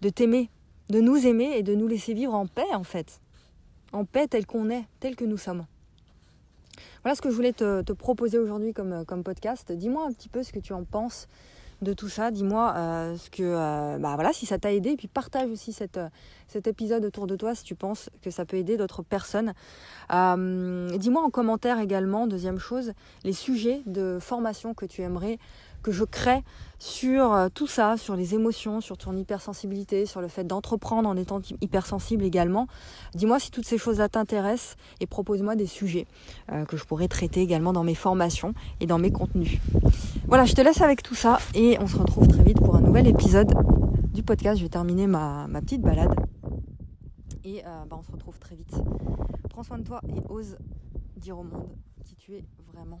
de 0.00 0.10
t'aimer, 0.10 0.48
de 0.90 1.00
nous 1.00 1.26
aimer 1.26 1.52
et 1.56 1.62
de 1.62 1.74
nous 1.74 1.88
laisser 1.88 2.14
vivre 2.14 2.34
en 2.34 2.46
paix 2.46 2.74
en 2.74 2.84
fait. 2.84 3.20
En 3.92 4.04
paix 4.04 4.26
tel 4.28 4.46
qu'on 4.46 4.70
est, 4.70 4.84
tel 5.00 5.16
que 5.16 5.24
nous 5.24 5.38
sommes. 5.38 5.64
Voilà 7.02 7.14
ce 7.14 7.22
que 7.22 7.30
je 7.30 7.34
voulais 7.34 7.52
te, 7.52 7.92
proposer 7.92 8.38
aujourd'hui 8.38 8.72
comme, 8.72 8.92
euh, 8.92 9.04
comme 9.04 9.22
podcast. 9.22 9.72
Dis-moi 9.72 10.06
un 10.06 10.12
petit 10.12 10.28
peu 10.28 10.42
ce 10.42 10.52
que 10.52 10.58
tu 10.58 10.72
en 10.72 10.84
penses 10.84 11.28
de 11.80 11.92
tout 11.92 12.08
ça. 12.08 12.30
Dis-moi 12.30 12.74
euh, 12.76 13.16
ce 13.16 13.30
que, 13.30 13.42
euh, 13.42 13.98
bah 13.98 14.16
si 14.32 14.46
ça 14.46 14.58
t'a 14.58 14.72
aidé. 14.72 14.90
Et 14.90 14.96
puis 14.96 15.08
partage 15.08 15.48
aussi 15.50 15.72
cette, 15.72 16.00
cet 16.48 16.66
épisode 16.66 17.04
autour 17.04 17.26
de 17.26 17.36
toi 17.36 17.54
si 17.54 17.64
tu 17.64 17.74
penses 17.74 18.10
que 18.20 18.30
ça 18.30 18.44
peut 18.44 18.56
aider 18.56 18.76
d'autres 18.76 19.02
personnes. 19.02 19.54
Dis-moi 20.10 21.22
en 21.22 21.30
commentaire 21.30 21.78
également, 21.78 22.26
deuxième 22.26 22.58
chose, 22.58 22.92
les 23.24 23.32
sujets 23.32 23.82
de 23.86 24.18
formation 24.20 24.74
que 24.74 24.86
tu 24.86 25.02
aimerais 25.02 25.38
je 25.92 26.04
crée 26.04 26.42
sur 26.78 27.32
euh, 27.32 27.48
tout 27.52 27.66
ça, 27.66 27.96
sur 27.96 28.14
les 28.14 28.34
émotions, 28.34 28.80
sur 28.80 28.96
ton 28.96 29.16
hypersensibilité, 29.16 30.06
sur 30.06 30.20
le 30.20 30.28
fait 30.28 30.44
d'entreprendre 30.44 31.08
en 31.08 31.16
étant 31.16 31.40
hypersensible 31.60 32.24
également. 32.24 32.66
Dis-moi 33.14 33.40
si 33.40 33.50
toutes 33.50 33.66
ces 33.66 33.78
choses-là 33.78 34.08
t'intéressent 34.08 34.76
et 35.00 35.06
propose-moi 35.06 35.56
des 35.56 35.66
sujets 35.66 36.06
euh, 36.52 36.64
que 36.64 36.76
je 36.76 36.84
pourrais 36.84 37.08
traiter 37.08 37.40
également 37.40 37.72
dans 37.72 37.84
mes 37.84 37.94
formations 37.94 38.54
et 38.80 38.86
dans 38.86 38.98
mes 38.98 39.10
contenus. 39.10 39.58
Voilà, 40.26 40.44
je 40.44 40.54
te 40.54 40.60
laisse 40.60 40.80
avec 40.80 41.02
tout 41.02 41.14
ça 41.14 41.38
et 41.54 41.78
on 41.80 41.86
se 41.86 41.96
retrouve 41.96 42.28
très 42.28 42.44
vite 42.44 42.58
pour 42.58 42.76
un 42.76 42.80
nouvel 42.80 43.06
épisode 43.06 43.52
du 44.12 44.22
podcast. 44.22 44.58
Je 44.58 44.62
vais 44.62 44.68
terminer 44.68 45.06
ma, 45.06 45.48
petite 45.60 45.82
balade 45.82 46.14
et 47.44 47.64
euh, 47.64 47.84
bah, 47.88 47.96
on 47.98 48.02
se 48.02 48.12
retrouve 48.12 48.38
très 48.38 48.54
vite. 48.54 48.74
Prends 49.50 49.62
soin 49.64 49.78
de 49.78 49.84
toi 49.84 50.00
et 50.08 50.20
ose 50.28 50.56
dire 51.16 51.38
au 51.38 51.42
monde 51.42 51.68
qui 52.04 52.14
tu 52.14 52.34
es 52.34 52.44
vraiment. 52.72 53.00